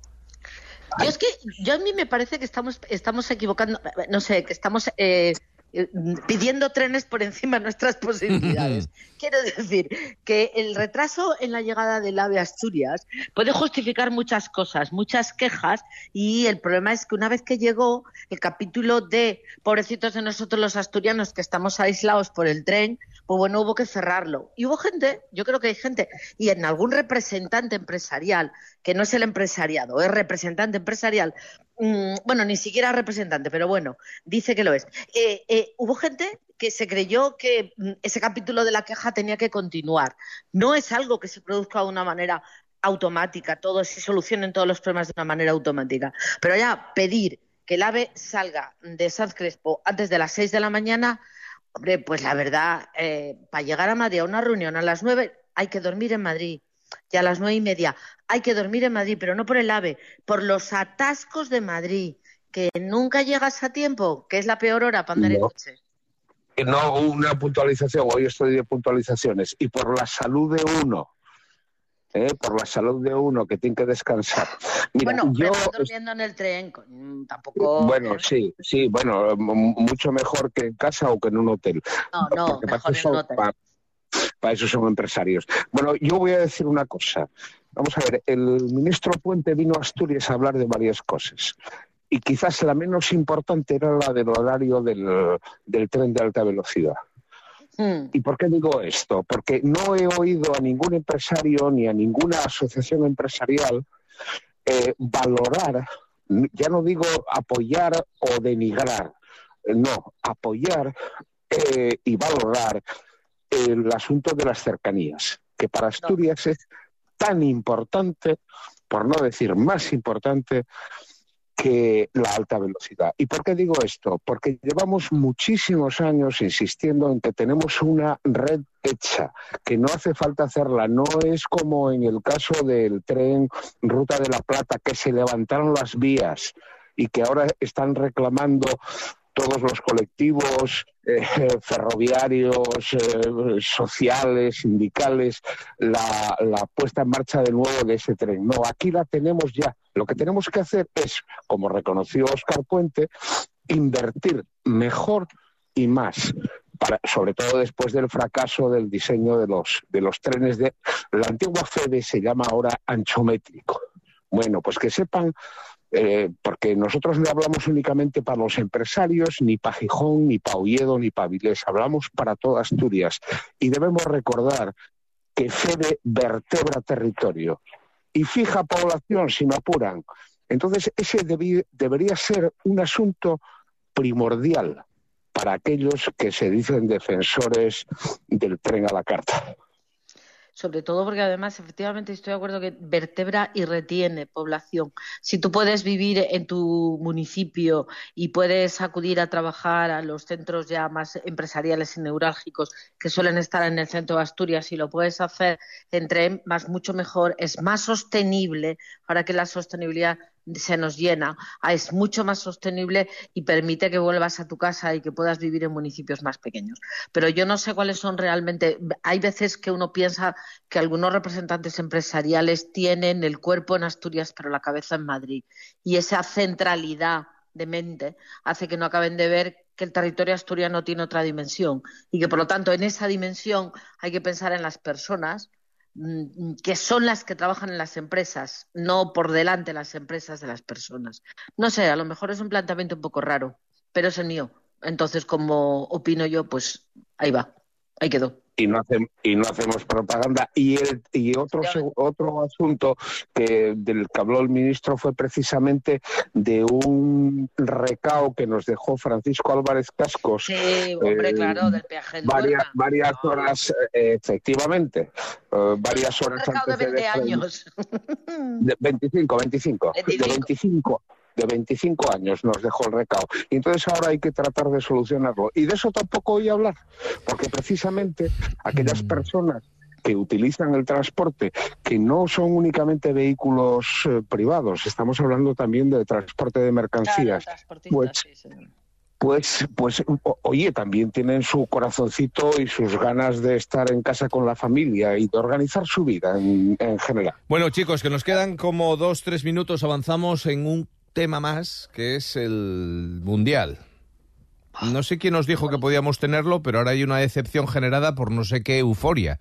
Yo 1.00 1.10
es 1.10 1.18
que 1.18 1.26
yo 1.64 1.74
a 1.74 1.80
mí 1.80 1.92
me 1.96 2.06
parece 2.06 2.38
que 2.38 2.46
estamos 2.46 2.80
estamos 2.88 3.30
equivocando, 3.32 3.82
no 4.10 4.22
sé, 4.22 4.44
que 4.46 4.54
estamos 4.54 4.92
eh, 4.98 5.34
pidiendo 6.28 6.70
trenes 6.70 7.06
por 7.06 7.24
encima 7.24 7.58
de 7.58 7.64
nuestras 7.64 7.96
posibilidades. 7.96 8.90
Quiero 9.18 9.42
decir 9.42 9.90
que 10.24 10.52
el 10.56 10.76
retraso 10.76 11.36
en 11.40 11.52
la 11.52 11.62
llegada 11.62 12.00
del 12.00 12.20
AVE 12.20 12.38
a 12.38 12.44
Asturias 12.44 13.08
puede 13.34 13.52
justificar 13.52 14.12
muchas 14.12 14.50
cosas, 14.50 14.94
muchas 14.94 15.34
quejas 15.34 15.82
y 16.12 16.46
el 16.46 16.60
problema 16.60 16.94
es 16.94 17.06
que 17.06 17.16
una 17.16 17.30
vez 17.30 17.42
que 17.42 17.58
llegó 17.58 18.04
el 18.30 18.40
capítulo 18.40 19.02
de 19.02 19.42
pobrecitos 19.64 20.14
de 20.14 20.22
nosotros 20.22 20.60
los 20.60 20.76
asturianos 20.76 21.34
que 21.34 21.42
estamos 21.42 21.80
aislados 21.80 22.30
por 22.30 22.48
el 22.48 22.66
tren, 22.66 23.00
pues 23.26 23.38
bueno, 23.38 23.62
hubo 23.62 23.76
que 23.76 23.86
cerrarlo. 23.86 24.52
Y 24.56 24.66
hubo 24.66 24.78
gente, 24.78 25.22
yo 25.32 25.46
creo 25.46 25.60
que 25.60 25.68
hay 25.68 25.76
gente, 25.76 26.10
y 26.38 26.50
en 26.50 26.66
algún 26.66 26.92
representante 26.92 27.76
empresarial, 27.76 28.52
que 28.82 28.94
no 28.94 29.04
es 29.04 29.14
el 29.14 29.24
empresariado, 29.24 30.02
es 30.02 30.10
representante 30.10 30.78
empresarial, 30.78 31.34
mm, 31.80 32.16
bueno, 32.26 32.46
ni 32.46 32.58
siquiera 32.58 32.92
representante, 32.92 33.50
pero 33.50 33.68
bueno, 33.68 33.98
dice 34.26 34.56
que 34.56 34.64
lo 34.64 34.74
es. 34.74 34.86
Eh, 35.14 35.44
eh, 35.48 35.74
hubo 35.78 35.96
gente 35.96 36.40
que 36.58 36.72
se 36.72 36.88
creyó 36.88 37.38
que 37.38 37.74
mm, 37.78 37.92
ese 38.02 38.22
capítulo 38.22 38.66
de 38.66 38.72
la 38.72 38.84
queja 38.84 39.14
tenía 39.14 39.38
que 39.38 39.50
continuar. 39.50 40.16
No 40.52 40.76
es 40.76 40.92
algo 40.92 41.20
que 41.20 41.28
se 41.28 41.42
produzca 41.42 41.80
de 41.80 41.88
una 41.88 42.04
manera 42.04 42.44
automática, 42.82 43.56
todos 43.60 43.88
se 43.88 44.02
solucionen 44.02 44.54
todos 44.54 44.68
los 44.68 44.82
problemas 44.82 45.08
de 45.08 45.14
una 45.18 45.26
manera 45.26 45.52
automática. 45.52 46.14
Pero 46.42 46.56
ya 46.56 46.92
pedir 46.94 47.40
que 47.66 47.76
el 47.76 47.84
AVE 47.84 48.12
salga 48.14 48.76
de 48.82 49.10
Sanz 49.10 49.34
Crespo 49.34 49.82
antes 49.86 50.10
de 50.10 50.18
las 50.18 50.34
6 50.34 50.52
de 50.52 50.60
la 50.60 50.70
mañana, 50.70 51.22
Hombre, 51.74 52.00
pues 52.00 52.22
la 52.22 52.34
verdad, 52.34 52.90
eh, 52.98 53.38
para 53.52 53.64
llegar 53.64 53.90
a 53.90 53.96
Madrid 53.96 54.20
a 54.20 54.26
una 54.26 54.42
reunión 54.42 54.76
a 54.76 54.82
las 54.82 55.04
nueve 55.04 55.34
hay 55.56 55.68
que 55.68 55.80
dormir 55.80 56.14
en 56.14 56.22
Madrid. 56.22 56.62
Y 57.12 57.18
a 57.18 57.24
las 57.24 57.40
nueve 57.40 57.56
y 57.56 57.62
media 57.62 57.96
hay 58.28 58.42
que 58.42 58.54
dormir 58.54 58.84
en 58.84 58.94
Madrid, 58.94 59.18
pero 59.20 59.34
no 59.34 59.46
por 59.46 59.58
el 59.58 59.72
AVE, 59.72 59.98
por 60.26 60.44
los 60.44 60.74
atascos 60.74 61.50
de 61.50 61.62
Madrid, 61.62 62.16
que 62.52 62.70
nunca 62.80 63.24
llegas 63.24 63.64
a 63.64 63.74
tiempo, 63.74 64.28
que 64.28 64.38
es 64.38 64.46
la 64.46 64.60
peor 64.60 64.84
hora 64.84 65.06
para 65.06 65.18
andar 65.18 65.32
en 65.32 65.40
coche. 65.40 65.76
No 66.64 67.00
una 67.00 67.38
puntualización, 67.38 68.08
hoy 68.14 68.28
estoy 68.28 68.56
de 68.56 68.64
puntualizaciones, 68.64 69.56
y 69.58 69.70
por 69.70 69.98
la 69.98 70.06
salud 70.06 70.56
de 70.56 70.64
uno, 70.84 71.16
¿eh? 72.14 72.34
por 72.40 72.60
la 72.60 72.66
salud 72.66 73.04
de 73.04 73.14
uno 73.14 73.46
que 73.46 73.58
tiene 73.58 73.76
que 73.76 73.86
descansar. 73.86 74.48
Mira, 74.94 75.12
bueno, 75.14 75.34
yo 75.36 75.52
pero 75.52 75.78
durmiendo 75.80 76.12
en 76.12 76.22
el 76.22 76.36
tren, 76.36 76.74
tampoco. 77.28 77.84
Bueno, 77.84 78.18
sí, 78.20 78.54
sí, 78.60 78.88
bueno, 78.88 79.36
mucho 79.36 80.12
mejor 80.12 80.52
que 80.52 80.68
en 80.68 80.74
casa 80.76 81.12
o 81.12 81.20
que 81.20 81.30
en 81.30 81.38
un 81.38 81.50
hotel. 81.50 81.82
No, 82.14 82.30
no, 82.36 82.46
Porque 82.48 82.68
mejor 82.68 82.92
en 82.92 82.98
eso, 82.98 83.10
un 83.10 83.16
hotel. 83.18 83.36
para- 83.38 83.54
para 84.40 84.54
eso 84.54 84.68
son 84.68 84.88
empresarios. 84.88 85.48
Bueno, 85.72 85.96
yo 86.00 86.20
voy 86.20 86.32
a 86.32 86.40
decir 86.40 86.68
una 86.68 86.86
cosa. 86.86 87.28
Vamos 87.72 87.98
a 87.98 88.02
ver, 88.02 88.22
el 88.28 88.40
ministro 88.72 89.12
Puente 89.14 89.56
vino 89.56 89.74
a 89.76 89.82
Asturias 89.82 90.30
a 90.30 90.34
hablar 90.36 90.56
de 90.56 90.66
varias 90.66 91.02
cosas. 91.02 91.56
Y 92.10 92.20
quizás 92.20 92.62
la 92.62 92.76
menos 92.76 93.12
importante 93.12 93.74
era 93.76 93.98
la 93.98 94.14
del 94.14 94.30
horario 94.30 94.82
del, 94.82 95.40
del 95.66 95.90
tren 95.90 96.14
de 96.14 96.24
alta 96.24 96.44
velocidad. 96.44 96.94
Hmm. 97.78 98.10
¿Y 98.14 98.22
por 98.22 98.38
qué 98.38 98.48
digo 98.50 98.82
esto? 98.82 99.24
Porque 99.24 99.62
no 99.64 99.96
he 99.96 100.08
oído 100.08 100.56
a 100.56 100.60
ningún 100.60 100.94
empresario 100.94 101.72
ni 101.72 101.88
a 101.88 101.94
ninguna 101.94 102.40
asociación 102.40 103.06
empresarial 103.06 103.84
eh, 104.66 104.94
valorar, 104.98 105.86
ya 106.28 106.70
no 106.70 106.84
digo 106.84 107.06
apoyar 107.32 108.06
o 108.20 108.40
denigrar, 108.42 109.14
no, 109.66 110.14
apoyar 110.22 110.94
eh, 111.50 111.98
y 112.04 112.16
valorar 112.16 112.82
el 113.50 113.92
asunto 113.94 114.36
de 114.36 114.46
las 114.46 114.62
cercanías, 114.62 115.40
que 115.58 115.68
para 115.68 115.88
Asturias 115.88 116.48
es 116.48 116.68
tan 117.18 117.44
importante, 117.44 118.38
por 118.88 119.06
no 119.06 119.24
decir 119.24 119.56
más 119.56 119.94
importante, 119.94 120.66
que 121.64 122.10
la 122.12 122.30
alta 122.36 122.60
velocidad. 122.60 123.14
¿Y 123.18 123.26
por 123.26 123.42
qué 123.42 123.56
digo 123.56 123.76
esto? 123.82 124.20
Porque 124.26 124.60
llevamos 124.62 125.14
muchísimos 125.14 126.02
años 126.02 126.42
insistiendo 126.42 127.10
en 127.10 127.22
que 127.22 127.32
tenemos 127.32 127.82
una 127.82 128.20
red 128.22 128.60
hecha, 128.84 129.32
que 129.64 129.78
no 129.78 129.86
hace 129.86 130.14
falta 130.14 130.44
hacerla. 130.44 130.90
No 130.90 131.06
es 131.26 131.46
como 131.46 131.94
en 131.94 132.04
el 132.04 132.22
caso 132.22 132.66
del 132.66 133.02
tren 133.06 133.48
Ruta 133.82 134.20
de 134.20 134.28
la 134.28 134.40
Plata, 134.40 134.78
que 134.84 134.94
se 134.94 135.14
levantaron 135.14 135.74
las 135.74 135.98
vías 135.98 136.54
y 136.98 137.08
que 137.08 137.22
ahora 137.22 137.48
están 137.62 137.96
reclamando 137.96 138.68
todos 139.34 139.62
los 139.62 139.82
colectivos 139.82 140.86
eh, 141.06 141.22
ferroviarios, 141.62 142.94
eh, 142.94 143.58
sociales, 143.60 144.58
sindicales, 144.58 145.42
la, 145.78 146.38
la 146.40 146.66
puesta 146.74 147.02
en 147.02 147.10
marcha 147.10 147.42
de 147.42 147.52
nuevo 147.52 147.84
de 147.86 147.96
ese 147.96 148.16
tren. 148.16 148.46
No, 148.46 148.62
aquí 148.66 148.92
la 148.92 149.06
tenemos 149.06 149.52
ya. 149.54 149.76
Lo 149.94 150.06
que 150.06 150.16
tenemos 150.16 150.48
que 150.48 150.60
hacer 150.60 150.88
es, 150.96 151.22
como 151.48 151.70
reconoció 151.70 152.26
Oscar 152.26 152.64
Puente, 152.64 153.10
invertir 153.68 154.44
mejor 154.64 155.28
y 155.76 155.88
más. 155.88 156.34
Para, 156.80 157.00
sobre 157.04 157.34
todo 157.34 157.60
después 157.60 157.94
del 157.94 158.10
fracaso 158.10 158.70
del 158.70 158.90
diseño 158.90 159.38
de 159.38 159.48
los, 159.48 159.84
de 159.90 160.02
los 160.02 160.20
trenes 160.20 160.58
de 160.58 160.74
la 161.12 161.28
antigua 161.28 161.64
FEDE 161.66 162.02
se 162.02 162.20
llama 162.20 162.46
ahora 162.50 162.72
anchométrico. 162.86 163.80
Bueno, 164.34 164.64
pues 164.64 164.80
que 164.80 164.90
sepan 164.90 165.32
eh, 165.92 166.32
porque 166.42 166.76
nosotros 166.76 167.20
no 167.20 167.30
hablamos 167.30 167.68
únicamente 167.68 168.24
para 168.24 168.40
los 168.42 168.58
empresarios, 168.58 169.38
ni 169.42 169.58
para 169.58 169.76
Gijón, 169.76 170.28
ni 170.28 170.40
para 170.40 170.58
Oviedo, 170.58 170.98
ni 170.98 171.12
para 171.12 171.28
Vilés, 171.28 171.62
hablamos 171.68 172.10
para 172.10 172.36
toda 172.36 172.62
Asturias. 172.62 173.20
Y 173.60 173.70
debemos 173.70 174.04
recordar 174.06 174.74
que 175.36 175.52
FEDE 175.52 176.00
vertebra 176.04 176.82
territorio 176.82 177.62
y 178.12 178.24
fija 178.24 178.64
población 178.64 179.30
si 179.30 179.46
no 179.46 179.56
apuran. 179.56 180.04
Entonces, 180.50 180.92
ese 180.98 181.20
debería 181.72 182.16
ser 182.16 182.52
un 182.64 182.80
asunto 182.80 183.40
primordial 183.94 184.84
para 185.32 185.54
aquellos 185.54 186.10
que 186.18 186.32
se 186.32 186.50
dicen 186.50 186.88
defensores 186.88 187.86
del 188.28 188.60
tren 188.60 188.88
a 188.90 188.94
la 188.94 189.04
carta. 189.04 189.56
Sobre 190.56 190.84
todo 190.84 191.04
porque 191.04 191.22
además, 191.22 191.60
efectivamente, 191.60 192.14
estoy 192.14 192.32
de 192.32 192.36
acuerdo 192.36 192.62
que 192.62 192.78
vertebra 192.80 193.52
y 193.56 193.66
retiene 193.66 194.28
población. 194.28 194.94
Si 195.22 195.40
tú 195.40 195.52
puedes 195.52 195.84
vivir 195.84 196.28
en 196.30 196.46
tu 196.46 197.00
municipio 197.02 197.88
y 198.14 198.30
puedes 198.30 198.80
acudir 198.80 199.20
a 199.20 199.30
trabajar 199.32 199.90
a 199.90 200.04
los 200.04 200.26
centros 200.26 200.68
ya 200.68 200.90
más 200.90 201.20
empresariales 201.26 201.98
y 201.98 202.02
neurálgicos 202.02 202.70
que 203.00 203.10
suelen 203.10 203.38
estar 203.40 203.64
en 203.64 203.80
el 203.80 203.88
centro 203.88 204.18
de 204.18 204.24
Asturias 204.24 204.72
y 204.72 204.78
lo 204.78 204.90
puedes 204.92 205.22
hacer 205.22 205.60
en 205.92 206.08
tren, 206.08 206.42
más 206.46 206.70
mucho 206.70 206.94
mejor, 206.94 207.36
es 207.40 207.60
más 207.62 207.82
sostenible 207.82 208.78
para 209.08 209.26
que 209.26 209.34
la 209.34 209.48
sostenibilidad 209.48 210.20
se 210.54 210.78
nos 210.78 210.98
llena, 210.98 211.38
ah, 211.62 211.74
es 211.74 211.94
mucho 211.94 212.24
más 212.26 212.40
sostenible 212.40 213.10
y 213.34 213.44
permite 213.44 213.90
que 213.90 213.98
vuelvas 213.98 214.40
a 214.40 214.48
tu 214.48 214.58
casa 214.58 214.94
y 214.96 215.02
que 215.02 215.12
puedas 215.12 215.40
vivir 215.40 215.64
en 215.64 215.72
municipios 215.72 216.24
más 216.24 216.38
pequeños. 216.38 216.80
Pero 217.12 217.30
yo 217.30 217.46
no 217.46 217.58
sé 217.58 217.74
cuáles 217.74 218.00
son 218.00 218.18
realmente. 218.18 218.78
Hay 219.04 219.20
veces 219.20 219.58
que 219.58 219.72
uno 219.72 219.94
piensa 219.94 220.36
que 220.70 220.80
algunos 220.80 221.14
representantes 221.14 221.80
empresariales 221.80 222.72
tienen 222.72 223.24
el 223.24 223.40
cuerpo 223.40 223.76
en 223.76 223.84
Asturias 223.84 224.34
pero 224.36 224.50
la 224.50 224.60
cabeza 224.60 224.96
en 224.96 225.06
Madrid. 225.06 225.44
Y 225.84 225.98
esa 225.98 226.24
centralidad 226.24 227.28
de 227.54 227.66
mente 227.66 228.18
hace 228.44 228.68
que 228.68 228.78
no 228.78 228.86
acaben 228.86 229.18
de 229.18 229.28
ver 229.30 229.58
que 229.76 229.84
el 229.86 229.92
territorio 229.92 230.34
asturiano 230.34 230.84
tiene 230.84 231.04
otra 231.04 231.24
dimensión 231.24 231.82
y 232.12 232.20
que 232.20 232.28
por 232.28 232.40
lo 232.40 232.48
tanto 232.48 232.72
en 232.74 232.84
esa 232.84 233.08
dimensión 233.08 233.72
hay 234.00 234.12
que 234.12 234.22
pensar 234.22 234.54
en 234.54 234.62
las 234.62 234.78
personas 234.78 235.50
que 236.64 236.76
son 236.76 237.06
las 237.06 237.24
que 237.24 237.36
trabajan 237.36 237.70
en 237.70 237.78
las 237.78 237.98
empresas, 237.98 238.68
no 238.74 239.14
por 239.14 239.32
delante 239.32 239.74
las 239.74 239.96
empresas 239.96 240.42
de 240.42 240.48
las 240.48 240.62
personas. 240.62 241.22
No 241.58 241.70
sé, 241.70 241.90
a 241.90 241.96
lo 241.96 242.06
mejor 242.06 242.32
es 242.32 242.40
un 242.40 242.50
planteamiento 242.50 242.96
un 242.96 243.02
poco 243.02 243.22
raro, 243.22 243.60
pero 243.92 244.08
es 244.08 244.18
el 244.18 244.28
mío. 244.28 244.52
Entonces, 244.82 245.26
como 245.26 245.84
opino 245.84 246.26
yo, 246.26 246.50
pues 246.50 246.88
ahí 247.18 247.32
va, 247.32 247.56
ahí 248.00 248.10
quedó. 248.10 248.43
Y 248.56 248.68
no 248.68 248.80
hacemos 248.80 249.10
y 249.24 249.36
no 249.36 249.44
hacemos 249.44 249.84
propaganda. 249.86 250.50
Y 250.54 250.76
el, 250.76 251.02
y 251.12 251.38
otro 251.38 251.62
otro 251.96 252.44
asunto 252.44 252.96
que 253.34 253.74
del 253.76 254.08
que 254.14 254.22
habló 254.22 254.40
el 254.42 254.50
ministro 254.50 254.98
fue 254.98 255.14
precisamente 255.14 256.02
de 256.34 256.64
un 256.64 257.50
recao 257.58 258.34
que 258.34 258.46
nos 258.48 258.66
dejó 258.66 258.98
Francisco 258.98 259.54
Álvarez 259.54 259.88
Cascos 259.96 260.46
Sí, 260.46 260.96
hombre, 260.96 261.30
eh, 261.30 261.34
claro, 261.34 261.72
del 261.72 261.84
peaje 261.84 262.18
del 262.18 262.28
varias 262.28 262.64
Duerma. 262.64 262.72
varias 262.76 263.14
horas 263.24 263.74
eh, 263.94 264.20
efectivamente 264.22 265.12
eh, 265.52 265.76
varias 265.80 266.22
horas 266.22 266.46
recao 266.46 266.64
de 266.68 266.74
antes 266.74 266.92
20 266.94 267.02
desprender- 267.02 267.22
años. 267.22 267.66
de 268.62 268.76
25, 268.80 269.38
25, 269.38 269.92
de 270.08 270.28
25, 270.28 271.02
de 271.36 271.46
25 271.46 272.14
años 272.14 272.44
nos 272.44 272.62
dejó 272.62 272.88
el 272.88 272.94
recao. 272.94 273.24
Y 273.50 273.58
entonces 273.58 273.88
ahora 273.88 274.10
hay 274.10 274.20
que 274.20 274.32
tratar 274.32 274.70
de 274.70 274.82
solucionarlo. 274.82 275.52
Y 275.54 275.66
de 275.66 275.76
eso 275.76 275.92
tampoco 275.92 276.34
oí 276.34 276.50
hablar, 276.50 276.76
porque 277.26 277.50
precisamente 277.50 278.30
aquellas 278.64 279.04
personas 279.04 279.64
que 280.04 280.16
utilizan 280.16 280.76
el 280.76 280.86
transporte, 280.86 281.52
que 281.82 281.98
no 281.98 282.28
son 282.28 282.52
únicamente 282.52 283.14
vehículos 283.14 283.88
eh, 284.06 284.22
privados, 284.28 284.86
estamos 284.86 285.20
hablando 285.22 285.56
también 285.56 285.90
de 285.90 286.04
transporte 286.04 286.60
de 286.60 286.72
mercancías, 286.72 287.46
pues, 287.90 288.26
pues, 289.18 289.66
pues, 289.74 290.04
oye, 290.42 290.74
también 290.74 291.10
tienen 291.10 291.44
su 291.44 291.66
corazoncito 291.68 292.60
y 292.60 292.68
sus 292.68 293.00
ganas 293.00 293.42
de 293.42 293.56
estar 293.56 293.90
en 293.90 294.02
casa 294.02 294.28
con 294.28 294.46
la 294.46 294.54
familia 294.54 295.18
y 295.18 295.28
de 295.28 295.38
organizar 295.38 295.88
su 295.88 296.04
vida 296.04 296.38
en, 296.38 296.76
en 296.78 297.00
general. 297.00 297.34
Bueno, 297.48 297.70
chicos, 297.70 298.04
que 298.04 298.10
nos 298.10 298.26
quedan 298.26 298.58
como 298.58 298.98
dos, 298.98 299.24
tres 299.24 299.46
minutos. 299.46 299.82
Avanzamos 299.86 300.46
en 300.46 300.68
un 300.68 300.90
tema 301.14 301.40
más, 301.40 301.90
que 301.94 302.16
es 302.16 302.36
el 302.36 303.22
Mundial. 303.24 303.80
No 304.82 305.04
sé 305.04 305.20
quién 305.20 305.34
nos 305.34 305.46
dijo 305.46 305.70
que 305.70 305.78
podíamos 305.78 306.18
tenerlo, 306.18 306.64
pero 306.64 306.80
ahora 306.80 306.92
hay 306.92 307.04
una 307.04 307.18
decepción 307.18 307.68
generada 307.68 308.16
por 308.16 308.32
no 308.32 308.44
sé 308.44 308.64
qué 308.64 308.80
euforia. 308.80 309.40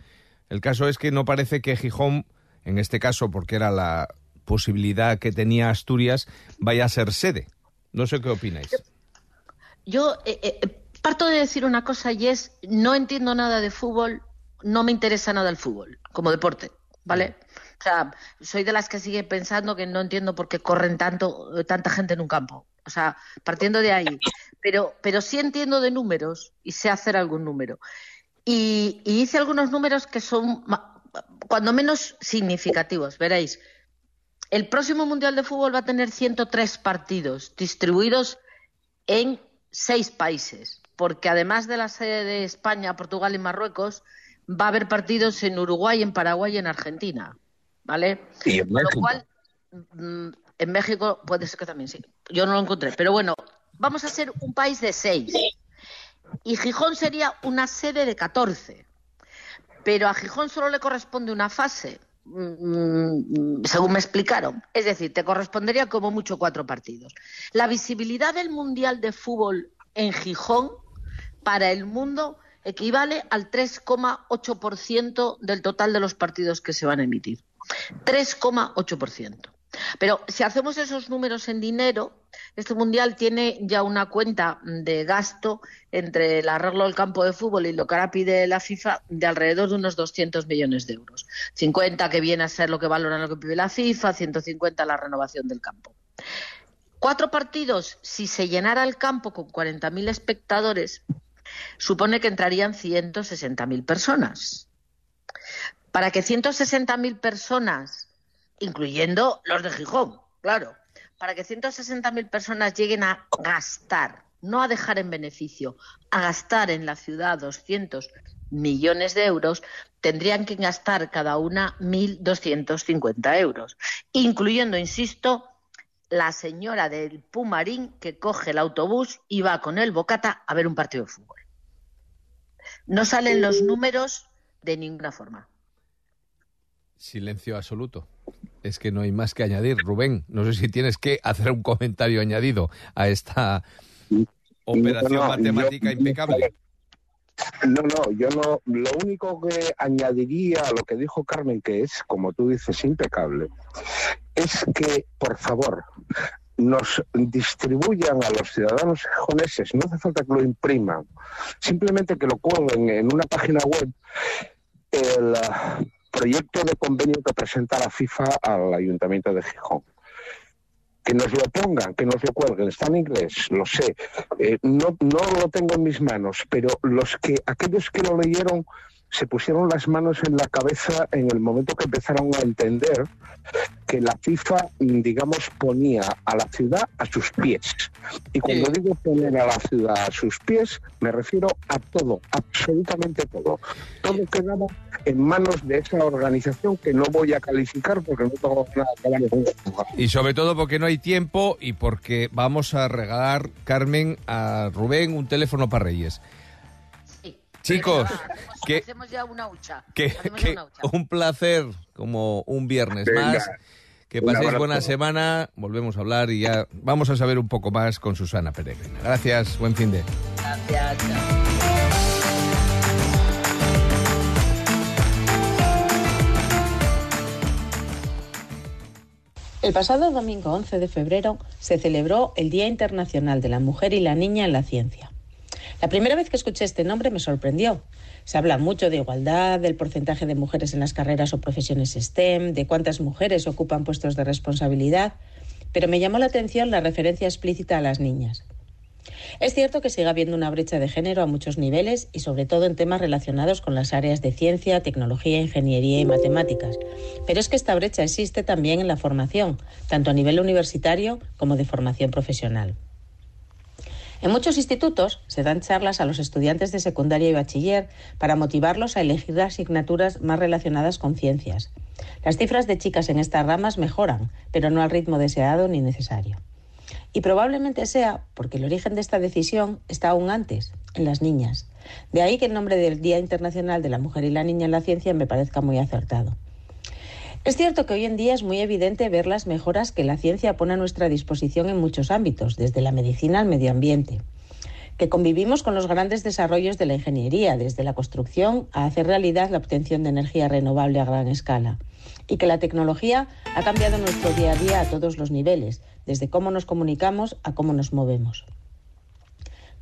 El 0.50 0.60
caso 0.60 0.88
es 0.88 0.98
que 0.98 1.10
no 1.10 1.24
parece 1.24 1.62
que 1.62 1.76
Gijón, 1.76 2.26
en 2.64 2.78
este 2.78 3.00
caso 3.00 3.30
porque 3.30 3.56
era 3.56 3.70
la 3.70 4.08
posibilidad 4.44 5.18
que 5.18 5.32
tenía 5.32 5.70
Asturias, 5.70 6.28
vaya 6.58 6.84
a 6.84 6.88
ser 6.90 7.12
sede. 7.12 7.46
No 7.92 8.06
sé 8.06 8.20
qué 8.20 8.28
opináis. 8.28 8.68
Yo 9.86 10.18
eh, 10.26 10.38
eh, 10.42 10.82
parto 11.00 11.26
de 11.26 11.38
decir 11.38 11.64
una 11.64 11.84
cosa 11.84 12.12
y 12.12 12.26
es, 12.26 12.52
no 12.62 12.94
entiendo 12.94 13.34
nada 13.34 13.60
de 13.60 13.70
fútbol, 13.70 14.22
no 14.62 14.84
me 14.84 14.92
interesa 14.92 15.32
nada 15.32 15.48
el 15.48 15.56
fútbol 15.56 15.98
como 16.12 16.30
deporte, 16.30 16.70
¿vale? 17.04 17.34
Sea, 17.82 18.12
soy 18.40 18.64
de 18.64 18.72
las 18.72 18.88
que 18.88 18.98
sigue 18.98 19.24
pensando 19.24 19.74
que 19.74 19.86
no 19.86 20.00
entiendo 20.00 20.34
por 20.34 20.48
qué 20.48 20.60
corren 20.60 20.98
tanto, 20.98 21.58
eh, 21.58 21.64
tanta 21.64 21.90
gente 21.90 22.14
en 22.14 22.20
un 22.20 22.28
campo. 22.28 22.66
O 22.84 22.90
sea, 22.90 23.16
partiendo 23.44 23.80
de 23.80 23.92
ahí. 23.92 24.18
Pero, 24.60 24.94
pero 25.02 25.20
sí 25.20 25.38
entiendo 25.38 25.80
de 25.80 25.90
números 25.90 26.52
y 26.62 26.72
sé 26.72 26.90
hacer 26.90 27.16
algún 27.16 27.44
número. 27.44 27.80
Y, 28.44 29.02
y 29.04 29.22
hice 29.22 29.38
algunos 29.38 29.70
números 29.70 30.06
que 30.06 30.20
son 30.20 30.64
cuando 31.48 31.72
menos 31.72 32.16
significativos, 32.20 33.18
veréis. 33.18 33.60
El 34.50 34.68
próximo 34.68 35.06
Mundial 35.06 35.34
de 35.36 35.42
Fútbol 35.42 35.74
va 35.74 35.80
a 35.80 35.84
tener 35.84 36.10
103 36.10 36.78
partidos 36.78 37.54
distribuidos 37.56 38.38
en 39.06 39.40
seis 39.70 40.10
países. 40.10 40.80
porque 40.94 41.28
además 41.28 41.66
de 41.66 41.78
la 41.78 41.88
sede 41.88 42.22
de 42.22 42.44
España, 42.44 42.94
Portugal 42.94 43.34
y 43.34 43.38
Marruecos, 43.38 44.04
va 44.48 44.66
a 44.66 44.68
haber 44.68 44.86
partidos 44.86 45.42
en 45.42 45.58
Uruguay, 45.58 46.02
en 46.02 46.12
Paraguay 46.12 46.54
y 46.54 46.58
en 46.58 46.66
Argentina. 46.66 47.36
¿Vale? 47.84 48.20
Y 48.44 48.60
en 48.60 48.68
Con 48.68 48.82
lo 48.82 48.88
México. 48.88 49.00
cual, 49.00 49.26
mm, 49.92 50.28
en 50.58 50.72
México 50.72 51.20
puede 51.26 51.46
ser 51.46 51.58
que 51.58 51.66
también 51.66 51.88
sí. 51.88 52.04
Yo 52.30 52.46
no 52.46 52.52
lo 52.52 52.60
encontré. 52.60 52.92
Pero 52.92 53.12
bueno, 53.12 53.34
vamos 53.78 54.04
a 54.04 54.08
ser 54.08 54.32
un 54.40 54.52
país 54.54 54.80
de 54.80 54.92
seis. 54.92 55.32
Y 56.44 56.56
Gijón 56.56 56.96
sería 56.96 57.34
una 57.42 57.66
sede 57.66 58.06
de 58.06 58.16
14. 58.16 58.86
Pero 59.84 60.08
a 60.08 60.14
Gijón 60.14 60.48
solo 60.48 60.68
le 60.68 60.78
corresponde 60.78 61.32
una 61.32 61.48
fase, 61.50 62.00
mm, 62.24 63.64
según 63.64 63.92
me 63.92 63.98
explicaron. 63.98 64.62
Es 64.72 64.84
decir, 64.84 65.12
te 65.12 65.24
correspondería 65.24 65.88
como 65.88 66.10
mucho 66.10 66.38
cuatro 66.38 66.64
partidos. 66.64 67.12
La 67.52 67.66
visibilidad 67.66 68.32
del 68.32 68.50
Mundial 68.50 69.00
de 69.00 69.12
Fútbol 69.12 69.70
en 69.94 70.12
Gijón 70.12 70.70
para 71.42 71.72
el 71.72 71.84
mundo 71.84 72.38
equivale 72.64 73.24
al 73.30 73.50
3,8% 73.50 75.38
del 75.40 75.62
total 75.62 75.92
de 75.92 75.98
los 76.00 76.14
partidos 76.14 76.60
que 76.60 76.72
se 76.72 76.86
van 76.86 77.00
a 77.00 77.02
emitir. 77.02 77.40
3,8%. 78.04 79.50
Pero 79.98 80.20
si 80.28 80.42
hacemos 80.42 80.76
esos 80.76 81.08
números 81.08 81.48
en 81.48 81.60
dinero, 81.60 82.12
este 82.56 82.74
mundial 82.74 83.16
tiene 83.16 83.58
ya 83.62 83.82
una 83.82 84.06
cuenta 84.10 84.60
de 84.64 85.04
gasto 85.04 85.60
entre 85.90 86.40
el 86.40 86.48
arreglo 86.48 86.84
del 86.84 86.94
campo 86.94 87.24
de 87.24 87.32
fútbol 87.32 87.66
y 87.66 87.72
lo 87.72 87.86
que 87.86 87.94
ahora 87.94 88.10
pide 88.10 88.46
la 88.46 88.60
FIFA 88.60 89.02
de 89.08 89.26
alrededor 89.26 89.70
de 89.70 89.76
unos 89.76 89.96
200 89.96 90.46
millones 90.46 90.86
de 90.86 90.94
euros. 90.94 91.26
50 91.54 92.10
que 92.10 92.20
viene 92.20 92.44
a 92.44 92.48
ser 92.48 92.68
lo 92.68 92.78
que 92.78 92.86
valoran 92.86 93.22
lo 93.22 93.28
que 93.28 93.36
pide 93.36 93.56
la 93.56 93.68
FIFA, 93.68 94.12
150 94.12 94.84
la 94.84 94.96
renovación 94.96 95.48
del 95.48 95.60
campo. 95.60 95.94
Cuatro 96.98 97.30
partidos, 97.30 97.98
si 98.02 98.26
se 98.26 98.48
llenara 98.48 98.84
el 98.84 98.96
campo 98.96 99.32
con 99.32 99.48
40.000 99.48 100.08
espectadores, 100.08 101.02
supone 101.78 102.20
que 102.20 102.28
entrarían 102.28 102.74
160.000 102.74 103.84
personas. 103.84 104.68
Para 105.92 106.10
que 106.10 106.22
160.000 106.22 107.20
personas, 107.20 108.08
incluyendo 108.58 109.42
los 109.44 109.62
de 109.62 109.70
Gijón, 109.70 110.20
claro, 110.40 110.74
para 111.18 111.34
que 111.34 111.44
160.000 111.44 112.30
personas 112.30 112.74
lleguen 112.74 113.04
a 113.04 113.28
gastar, 113.38 114.24
no 114.40 114.62
a 114.62 114.68
dejar 114.68 114.98
en 114.98 115.10
beneficio, 115.10 115.76
a 116.10 116.22
gastar 116.22 116.70
en 116.70 116.86
la 116.86 116.96
ciudad 116.96 117.38
200 117.38 118.10
millones 118.50 119.14
de 119.14 119.26
euros, 119.26 119.62
tendrían 120.00 120.46
que 120.46 120.56
gastar 120.56 121.10
cada 121.10 121.36
una 121.36 121.76
1.250 121.78 123.38
euros, 123.38 123.76
incluyendo, 124.12 124.78
insisto, 124.78 125.48
la 126.08 126.32
señora 126.32 126.88
del 126.88 127.22
Pumarín 127.22 127.94
que 128.00 128.18
coge 128.18 128.50
el 128.50 128.58
autobús 128.58 129.20
y 129.28 129.42
va 129.42 129.60
con 129.60 129.78
el 129.78 129.92
bocata 129.92 130.42
a 130.46 130.54
ver 130.54 130.66
un 130.66 130.74
partido 130.74 131.04
de 131.04 131.10
fútbol. 131.10 131.40
No 132.86 133.04
salen 133.04 133.40
los 133.40 133.62
números 133.62 134.28
de 134.62 134.76
ninguna 134.76 135.12
forma. 135.12 135.48
Silencio 137.02 137.56
absoluto. 137.56 138.06
Es 138.62 138.78
que 138.78 138.92
no 138.92 139.00
hay 139.00 139.10
más 139.10 139.34
que 139.34 139.42
añadir. 139.42 139.76
Rubén, 139.78 140.24
no 140.28 140.44
sé 140.44 140.52
si 140.52 140.68
tienes 140.68 140.98
que 140.98 141.18
hacer 141.24 141.50
un 141.50 141.60
comentario 141.60 142.20
añadido 142.20 142.70
a 142.94 143.08
esta 143.08 143.64
operación 144.64 145.12
No, 145.14 145.22
no, 145.22 145.28
matemática 145.28 145.90
yo- 145.92 145.98
impecable. 145.98 146.54
No, 147.66 147.82
no, 147.82 148.12
yo 148.12 148.28
no. 148.28 148.62
Lo 148.66 148.90
único 149.02 149.40
que 149.40 149.74
añadiría 149.78 150.60
a 150.60 150.70
lo 150.70 150.84
que 150.84 150.94
dijo 150.94 151.24
Carmen, 151.24 151.60
que 151.60 151.80
es, 151.80 152.04
como 152.06 152.32
tú 152.34 152.50
dices, 152.50 152.84
impecable, 152.84 153.48
es 154.36 154.64
que, 154.72 155.04
por 155.18 155.36
favor, 155.38 155.82
nos 156.56 157.02
distribuyan 157.14 158.22
a 158.22 158.30
los 158.30 158.52
ciudadanos 158.52 159.02
japoneses, 159.02 159.74
no 159.74 159.80
hace 159.86 159.98
falta 159.98 160.22
que 160.22 160.34
lo 160.34 160.42
impriman, 160.44 161.04
simplemente 161.58 162.16
que 162.16 162.28
lo 162.28 162.36
cuelguen 162.36 162.90
en 162.90 163.12
una 163.12 163.24
página 163.24 163.58
web 163.64 163.90
el 164.92 165.34
proyecto 166.22 166.62
de 166.62 166.76
convenio 166.76 167.20
que 167.24 167.34
presenta 167.34 167.80
la 167.80 167.90
FIFA 167.90 168.24
al 168.42 168.74
Ayuntamiento 168.74 169.34
de 169.34 169.42
Gijón. 169.42 169.82
Que 171.04 171.14
nos 171.14 171.32
lo 171.32 171.42
pongan, 171.50 171.94
que 171.94 172.06
nos 172.06 172.22
lo 172.22 172.32
cuelguen. 172.32 172.68
Está 172.68 172.86
en 172.86 172.96
inglés, 172.96 173.50
lo 173.50 173.66
sé. 173.66 173.96
Eh, 174.38 174.56
no, 174.62 174.96
no 175.00 175.18
lo 175.40 175.48
tengo 175.48 175.74
en 175.74 175.82
mis 175.82 176.00
manos, 176.00 176.44
pero 176.48 176.68
los 176.82 177.16
que, 177.16 177.34
aquellos 177.44 177.90
que 177.90 178.02
lo 178.02 178.16
leyeron 178.16 178.64
se 179.12 179.26
pusieron 179.26 179.68
las 179.68 179.86
manos 179.88 180.18
en 180.26 180.36
la 180.36 180.46
cabeza 180.46 181.06
en 181.12 181.30
el 181.30 181.38
momento 181.38 181.76
que 181.76 181.84
empezaron 181.84 182.30
a 182.34 182.40
entender 182.40 183.04
que 183.86 184.00
la 184.00 184.16
FIFA, 184.22 184.56
digamos, 184.78 185.50
ponía 185.58 186.02
a 186.24 186.36
la 186.36 186.48
ciudad 186.48 186.88
a 186.96 187.04
sus 187.04 187.30
pies. 187.32 187.74
Y 188.32 188.40
cuando 188.40 188.70
digo 188.70 188.94
poner 188.94 189.36
a 189.36 189.46
la 189.46 189.58
ciudad 189.68 189.96
a 189.96 190.10
sus 190.10 190.38
pies, 190.38 190.80
me 191.00 191.12
refiero 191.12 191.48
a 191.68 191.78
todo, 191.78 192.22
absolutamente 192.30 193.26
todo. 193.26 193.60
Todo 194.00 194.24
quedaba 194.26 194.66
en 195.04 195.20
manos 195.20 195.66
de 195.68 195.78
esa 195.78 196.02
organización 196.02 196.78
que 196.78 196.94
no 196.94 197.04
voy 197.12 197.34
a 197.34 197.40
calificar 197.40 198.00
porque 198.00 198.24
no 198.24 198.30
tengo 198.30 198.66
nada 198.74 198.88
que 199.02 199.08
ver 199.10 199.28
con. 199.28 199.44
Y 199.98 200.08
sobre 200.08 200.32
todo 200.32 200.56
porque 200.56 200.78
no 200.78 200.86
hay 200.86 200.96
tiempo 200.96 201.58
y 201.60 201.74
porque 201.74 202.30
vamos 202.32 202.72
a 202.72 202.88
regalar, 202.88 203.50
Carmen, 203.64 204.16
a 204.26 204.70
Rubén 204.72 205.14
un 205.14 205.28
teléfono 205.28 205.68
para 205.68 205.84
Reyes. 205.84 206.22
Chicos, 207.62 208.08
que, 208.66 208.78
Hacemos 208.78 209.10
ya 209.10 209.24
una 209.24 209.48
hucha. 209.48 209.84
que, 209.94 210.06
Hacemos 210.06 210.40
ya 210.40 210.46
que 210.46 210.52
una 210.52 210.64
hucha. 210.64 210.82
un 210.92 211.06
placer 211.08 211.66
como 211.94 212.42
un 212.42 212.66
viernes 212.68 213.06
Venga. 213.06 213.26
más. 213.32 213.50
Que 214.08 214.20
paséis 214.20 214.52
buena 214.58 214.80
semana, 214.82 215.48
volvemos 215.56 215.96
a 215.96 216.00
hablar 216.00 216.28
y 216.30 216.40
ya 216.40 216.66
vamos 216.72 217.08
a 217.08 217.16
saber 217.16 217.38
un 217.38 217.48
poco 217.48 217.70
más 217.70 217.98
con 217.98 218.14
Susana 218.14 218.52
Peregrina. 218.52 218.98
Gracias, 219.02 219.58
buen 219.58 219.74
fin 219.74 219.90
de. 219.90 220.02
Gracias. 220.68 220.98
El 229.62 229.72
pasado 229.72 230.10
domingo 230.10 230.52
11 230.52 230.78
de 230.80 230.88
febrero 230.88 231.38
se 231.60 231.78
celebró 231.78 232.32
el 232.36 232.50
Día 232.50 232.66
Internacional 232.66 233.40
de 233.40 233.48
la 233.48 233.60
Mujer 233.60 233.92
y 233.94 234.00
la 234.00 234.16
Niña 234.16 234.44
en 234.44 234.52
la 234.52 234.64
Ciencia. 234.64 235.11
La 235.82 235.88
primera 235.88 236.14
vez 236.14 236.30
que 236.30 236.36
escuché 236.36 236.64
este 236.64 236.84
nombre 236.84 237.10
me 237.10 237.18
sorprendió. 237.18 237.82
Se 238.22 238.38
habla 238.38 238.56
mucho 238.56 238.88
de 238.88 238.98
igualdad, 238.98 239.58
del 239.58 239.74
porcentaje 239.74 240.26
de 240.26 240.36
mujeres 240.36 240.74
en 240.74 240.80
las 240.80 240.94
carreras 240.94 241.34
o 241.34 241.40
profesiones 241.40 241.94
STEM, 241.94 242.52
de 242.52 242.68
cuántas 242.68 243.00
mujeres 243.00 243.48
ocupan 243.48 243.82
puestos 243.82 244.14
de 244.14 244.22
responsabilidad, 244.22 245.14
pero 245.72 245.88
me 245.88 245.98
llamó 245.98 246.18
la 246.18 246.26
atención 246.26 246.70
la 246.70 246.80
referencia 246.80 247.26
explícita 247.26 247.78
a 247.78 247.80
las 247.80 247.98
niñas. 247.98 248.44
Es 249.40 249.54
cierto 249.54 249.80
que 249.80 249.90
sigue 249.90 250.06
habiendo 250.06 250.36
una 250.36 250.50
brecha 250.50 250.78
de 250.78 250.86
género 250.86 251.20
a 251.20 251.26
muchos 251.26 251.58
niveles 251.58 252.08
y 252.12 252.20
sobre 252.20 252.46
todo 252.46 252.66
en 252.66 252.76
temas 252.76 253.00
relacionados 253.00 253.60
con 253.60 253.74
las 253.74 253.92
áreas 253.92 254.22
de 254.22 254.30
ciencia, 254.30 254.84
tecnología, 254.84 255.40
ingeniería 255.40 255.98
y 255.98 256.04
matemáticas. 256.04 256.78
Pero 257.26 257.40
es 257.40 257.48
que 257.48 257.56
esta 257.56 257.74
brecha 257.74 258.04
existe 258.04 258.44
también 258.44 258.78
en 258.78 258.86
la 258.86 258.96
formación, 258.96 259.58
tanto 259.88 260.10
a 260.10 260.14
nivel 260.14 260.38
universitario 260.38 261.18
como 261.36 261.56
de 261.56 261.64
formación 261.64 262.12
profesional. 262.12 262.76
En 264.22 264.30
muchos 264.30 264.56
institutos 264.56 265.20
se 265.26 265.42
dan 265.42 265.60
charlas 265.60 266.00
a 266.00 266.04
los 266.04 266.20
estudiantes 266.20 266.70
de 266.70 266.78
secundaria 266.78 267.28
y 267.28 267.32
bachiller 267.32 267.88
para 268.18 268.36
motivarlos 268.36 268.96
a 268.96 269.00
elegir 269.00 269.40
asignaturas 269.40 270.20
más 270.20 270.38
relacionadas 270.38 270.98
con 270.98 271.16
ciencias. 271.16 271.72
Las 272.24 272.36
cifras 272.36 272.68
de 272.68 272.78
chicas 272.78 273.08
en 273.08 273.18
estas 273.18 273.44
ramas 273.44 273.78
mejoran, 273.78 274.30
pero 274.52 274.70
no 274.70 274.80
al 274.80 274.90
ritmo 274.90 275.18
deseado 275.18 275.66
ni 275.66 275.80
necesario. 275.80 276.36
Y 277.12 277.20
probablemente 277.20 277.84
sea 277.86 278.22
porque 278.34 278.58
el 278.58 278.64
origen 278.64 278.94
de 278.94 279.00
esta 279.00 279.18
decisión 279.18 279.80
está 279.88 280.10
aún 280.10 280.30
antes, 280.30 280.72
en 280.94 281.04
las 281.04 281.20
niñas. 281.20 281.68
De 282.12 282.22
ahí 282.22 282.38
que 282.38 282.46
el 282.46 282.54
nombre 282.54 282.76
del 282.76 283.02
Día 283.02 283.18
Internacional 283.18 283.82
de 283.82 283.88
la 283.88 283.98
Mujer 283.98 284.22
y 284.22 284.30
la 284.30 284.44
Niña 284.44 284.66
en 284.66 284.70
la 284.70 284.82
Ciencia 284.82 285.14
me 285.14 285.26
parezca 285.26 285.62
muy 285.62 285.78
acertado. 285.78 286.36
Es 287.44 287.56
cierto 287.56 287.86
que 287.86 287.94
hoy 287.94 288.04
en 288.04 288.16
día 288.16 288.34
es 288.34 288.44
muy 288.44 288.60
evidente 288.60 289.08
ver 289.08 289.26
las 289.26 289.48
mejoras 289.48 289.90
que 289.90 290.04
la 290.04 290.16
ciencia 290.16 290.56
pone 290.56 290.74
a 290.74 290.76
nuestra 290.76 291.08
disposición 291.08 291.68
en 291.68 291.80
muchos 291.80 292.12
ámbitos, 292.12 292.54
desde 292.54 292.80
la 292.82 292.92
medicina 292.92 293.40
al 293.40 293.46
medio 293.46 293.72
ambiente. 293.72 294.20
Que 294.96 295.08
convivimos 295.08 295.64
con 295.64 295.74
los 295.74 295.88
grandes 295.88 296.22
desarrollos 296.22 296.78
de 296.78 296.86
la 296.86 296.94
ingeniería, 296.94 297.56
desde 297.56 297.82
la 297.82 297.94
construcción 297.94 298.68
a 298.70 298.84
hacer 298.84 299.08
realidad 299.08 299.50
la 299.50 299.58
obtención 299.58 300.04
de 300.04 300.10
energía 300.10 300.46
renovable 300.46 301.00
a 301.00 301.04
gran 301.04 301.26
escala. 301.26 301.80
Y 302.28 302.36
que 302.36 302.46
la 302.46 302.60
tecnología 302.60 303.26
ha 303.56 303.64
cambiado 303.64 303.98
nuestro 303.98 304.32
día 304.34 304.52
a 304.52 304.56
día 304.56 304.80
a 304.80 304.84
todos 304.88 305.18
los 305.18 305.32
niveles, 305.32 305.82
desde 306.06 306.30
cómo 306.30 306.52
nos 306.52 306.64
comunicamos 306.64 307.38
a 307.42 307.56
cómo 307.56 307.72
nos 307.72 307.92
movemos. 307.92 308.44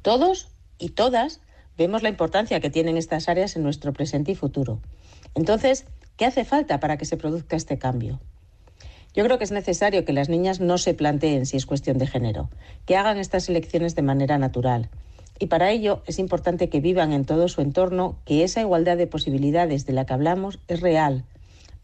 Todos 0.00 0.48
y 0.78 0.90
todas 0.90 1.42
vemos 1.76 2.02
la 2.02 2.08
importancia 2.08 2.58
que 2.60 2.70
tienen 2.70 2.96
estas 2.96 3.28
áreas 3.28 3.54
en 3.56 3.64
nuestro 3.64 3.92
presente 3.92 4.32
y 4.32 4.34
futuro. 4.34 4.80
Entonces, 5.34 5.84
¿qué 6.20 6.26
hace 6.26 6.44
falta 6.44 6.80
para 6.80 6.98
que 6.98 7.06
se 7.06 7.16
produzca 7.16 7.56
este 7.56 7.78
cambio? 7.78 8.20
Yo 9.14 9.24
creo 9.24 9.38
que 9.38 9.44
es 9.44 9.52
necesario 9.52 10.04
que 10.04 10.12
las 10.12 10.28
niñas 10.28 10.60
no 10.60 10.76
se 10.76 10.92
planteen 10.92 11.46
si 11.46 11.56
es 11.56 11.64
cuestión 11.64 11.96
de 11.96 12.06
género, 12.06 12.50
que 12.84 12.94
hagan 12.94 13.16
estas 13.16 13.48
elecciones 13.48 13.94
de 13.94 14.02
manera 14.02 14.36
natural. 14.36 14.90
Y 15.38 15.46
para 15.46 15.70
ello 15.70 16.02
es 16.04 16.18
importante 16.18 16.68
que 16.68 16.82
vivan 16.82 17.14
en 17.14 17.24
todo 17.24 17.48
su 17.48 17.62
entorno 17.62 18.18
que 18.26 18.44
esa 18.44 18.60
igualdad 18.60 18.98
de 18.98 19.06
posibilidades 19.06 19.86
de 19.86 19.94
la 19.94 20.04
que 20.04 20.12
hablamos 20.12 20.58
es 20.68 20.82
real, 20.82 21.24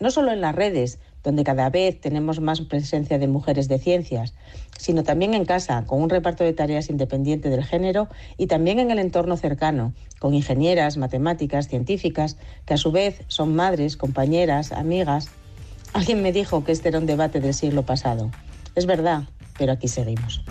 no 0.00 0.10
solo 0.10 0.32
en 0.32 0.42
las 0.42 0.54
redes, 0.54 0.98
donde 1.26 1.42
cada 1.42 1.70
vez 1.70 2.00
tenemos 2.00 2.38
más 2.38 2.60
presencia 2.60 3.18
de 3.18 3.26
mujeres 3.26 3.66
de 3.66 3.80
ciencias, 3.80 4.32
sino 4.78 5.02
también 5.02 5.34
en 5.34 5.44
casa, 5.44 5.84
con 5.84 6.00
un 6.00 6.08
reparto 6.08 6.44
de 6.44 6.52
tareas 6.52 6.88
independiente 6.88 7.50
del 7.50 7.64
género 7.64 8.06
y 8.38 8.46
también 8.46 8.78
en 8.78 8.92
el 8.92 9.00
entorno 9.00 9.36
cercano, 9.36 9.92
con 10.20 10.34
ingenieras, 10.34 10.96
matemáticas, 10.96 11.66
científicas, 11.66 12.36
que 12.64 12.74
a 12.74 12.76
su 12.76 12.92
vez 12.92 13.24
son 13.26 13.56
madres, 13.56 13.96
compañeras, 13.96 14.70
amigas. 14.70 15.28
Alguien 15.94 16.22
me 16.22 16.30
dijo 16.30 16.62
que 16.62 16.70
este 16.70 16.90
era 16.90 17.00
un 17.00 17.06
debate 17.06 17.40
del 17.40 17.54
siglo 17.54 17.82
pasado. 17.82 18.30
Es 18.76 18.86
verdad, 18.86 19.24
pero 19.58 19.72
aquí 19.72 19.88
seguimos. 19.88 20.44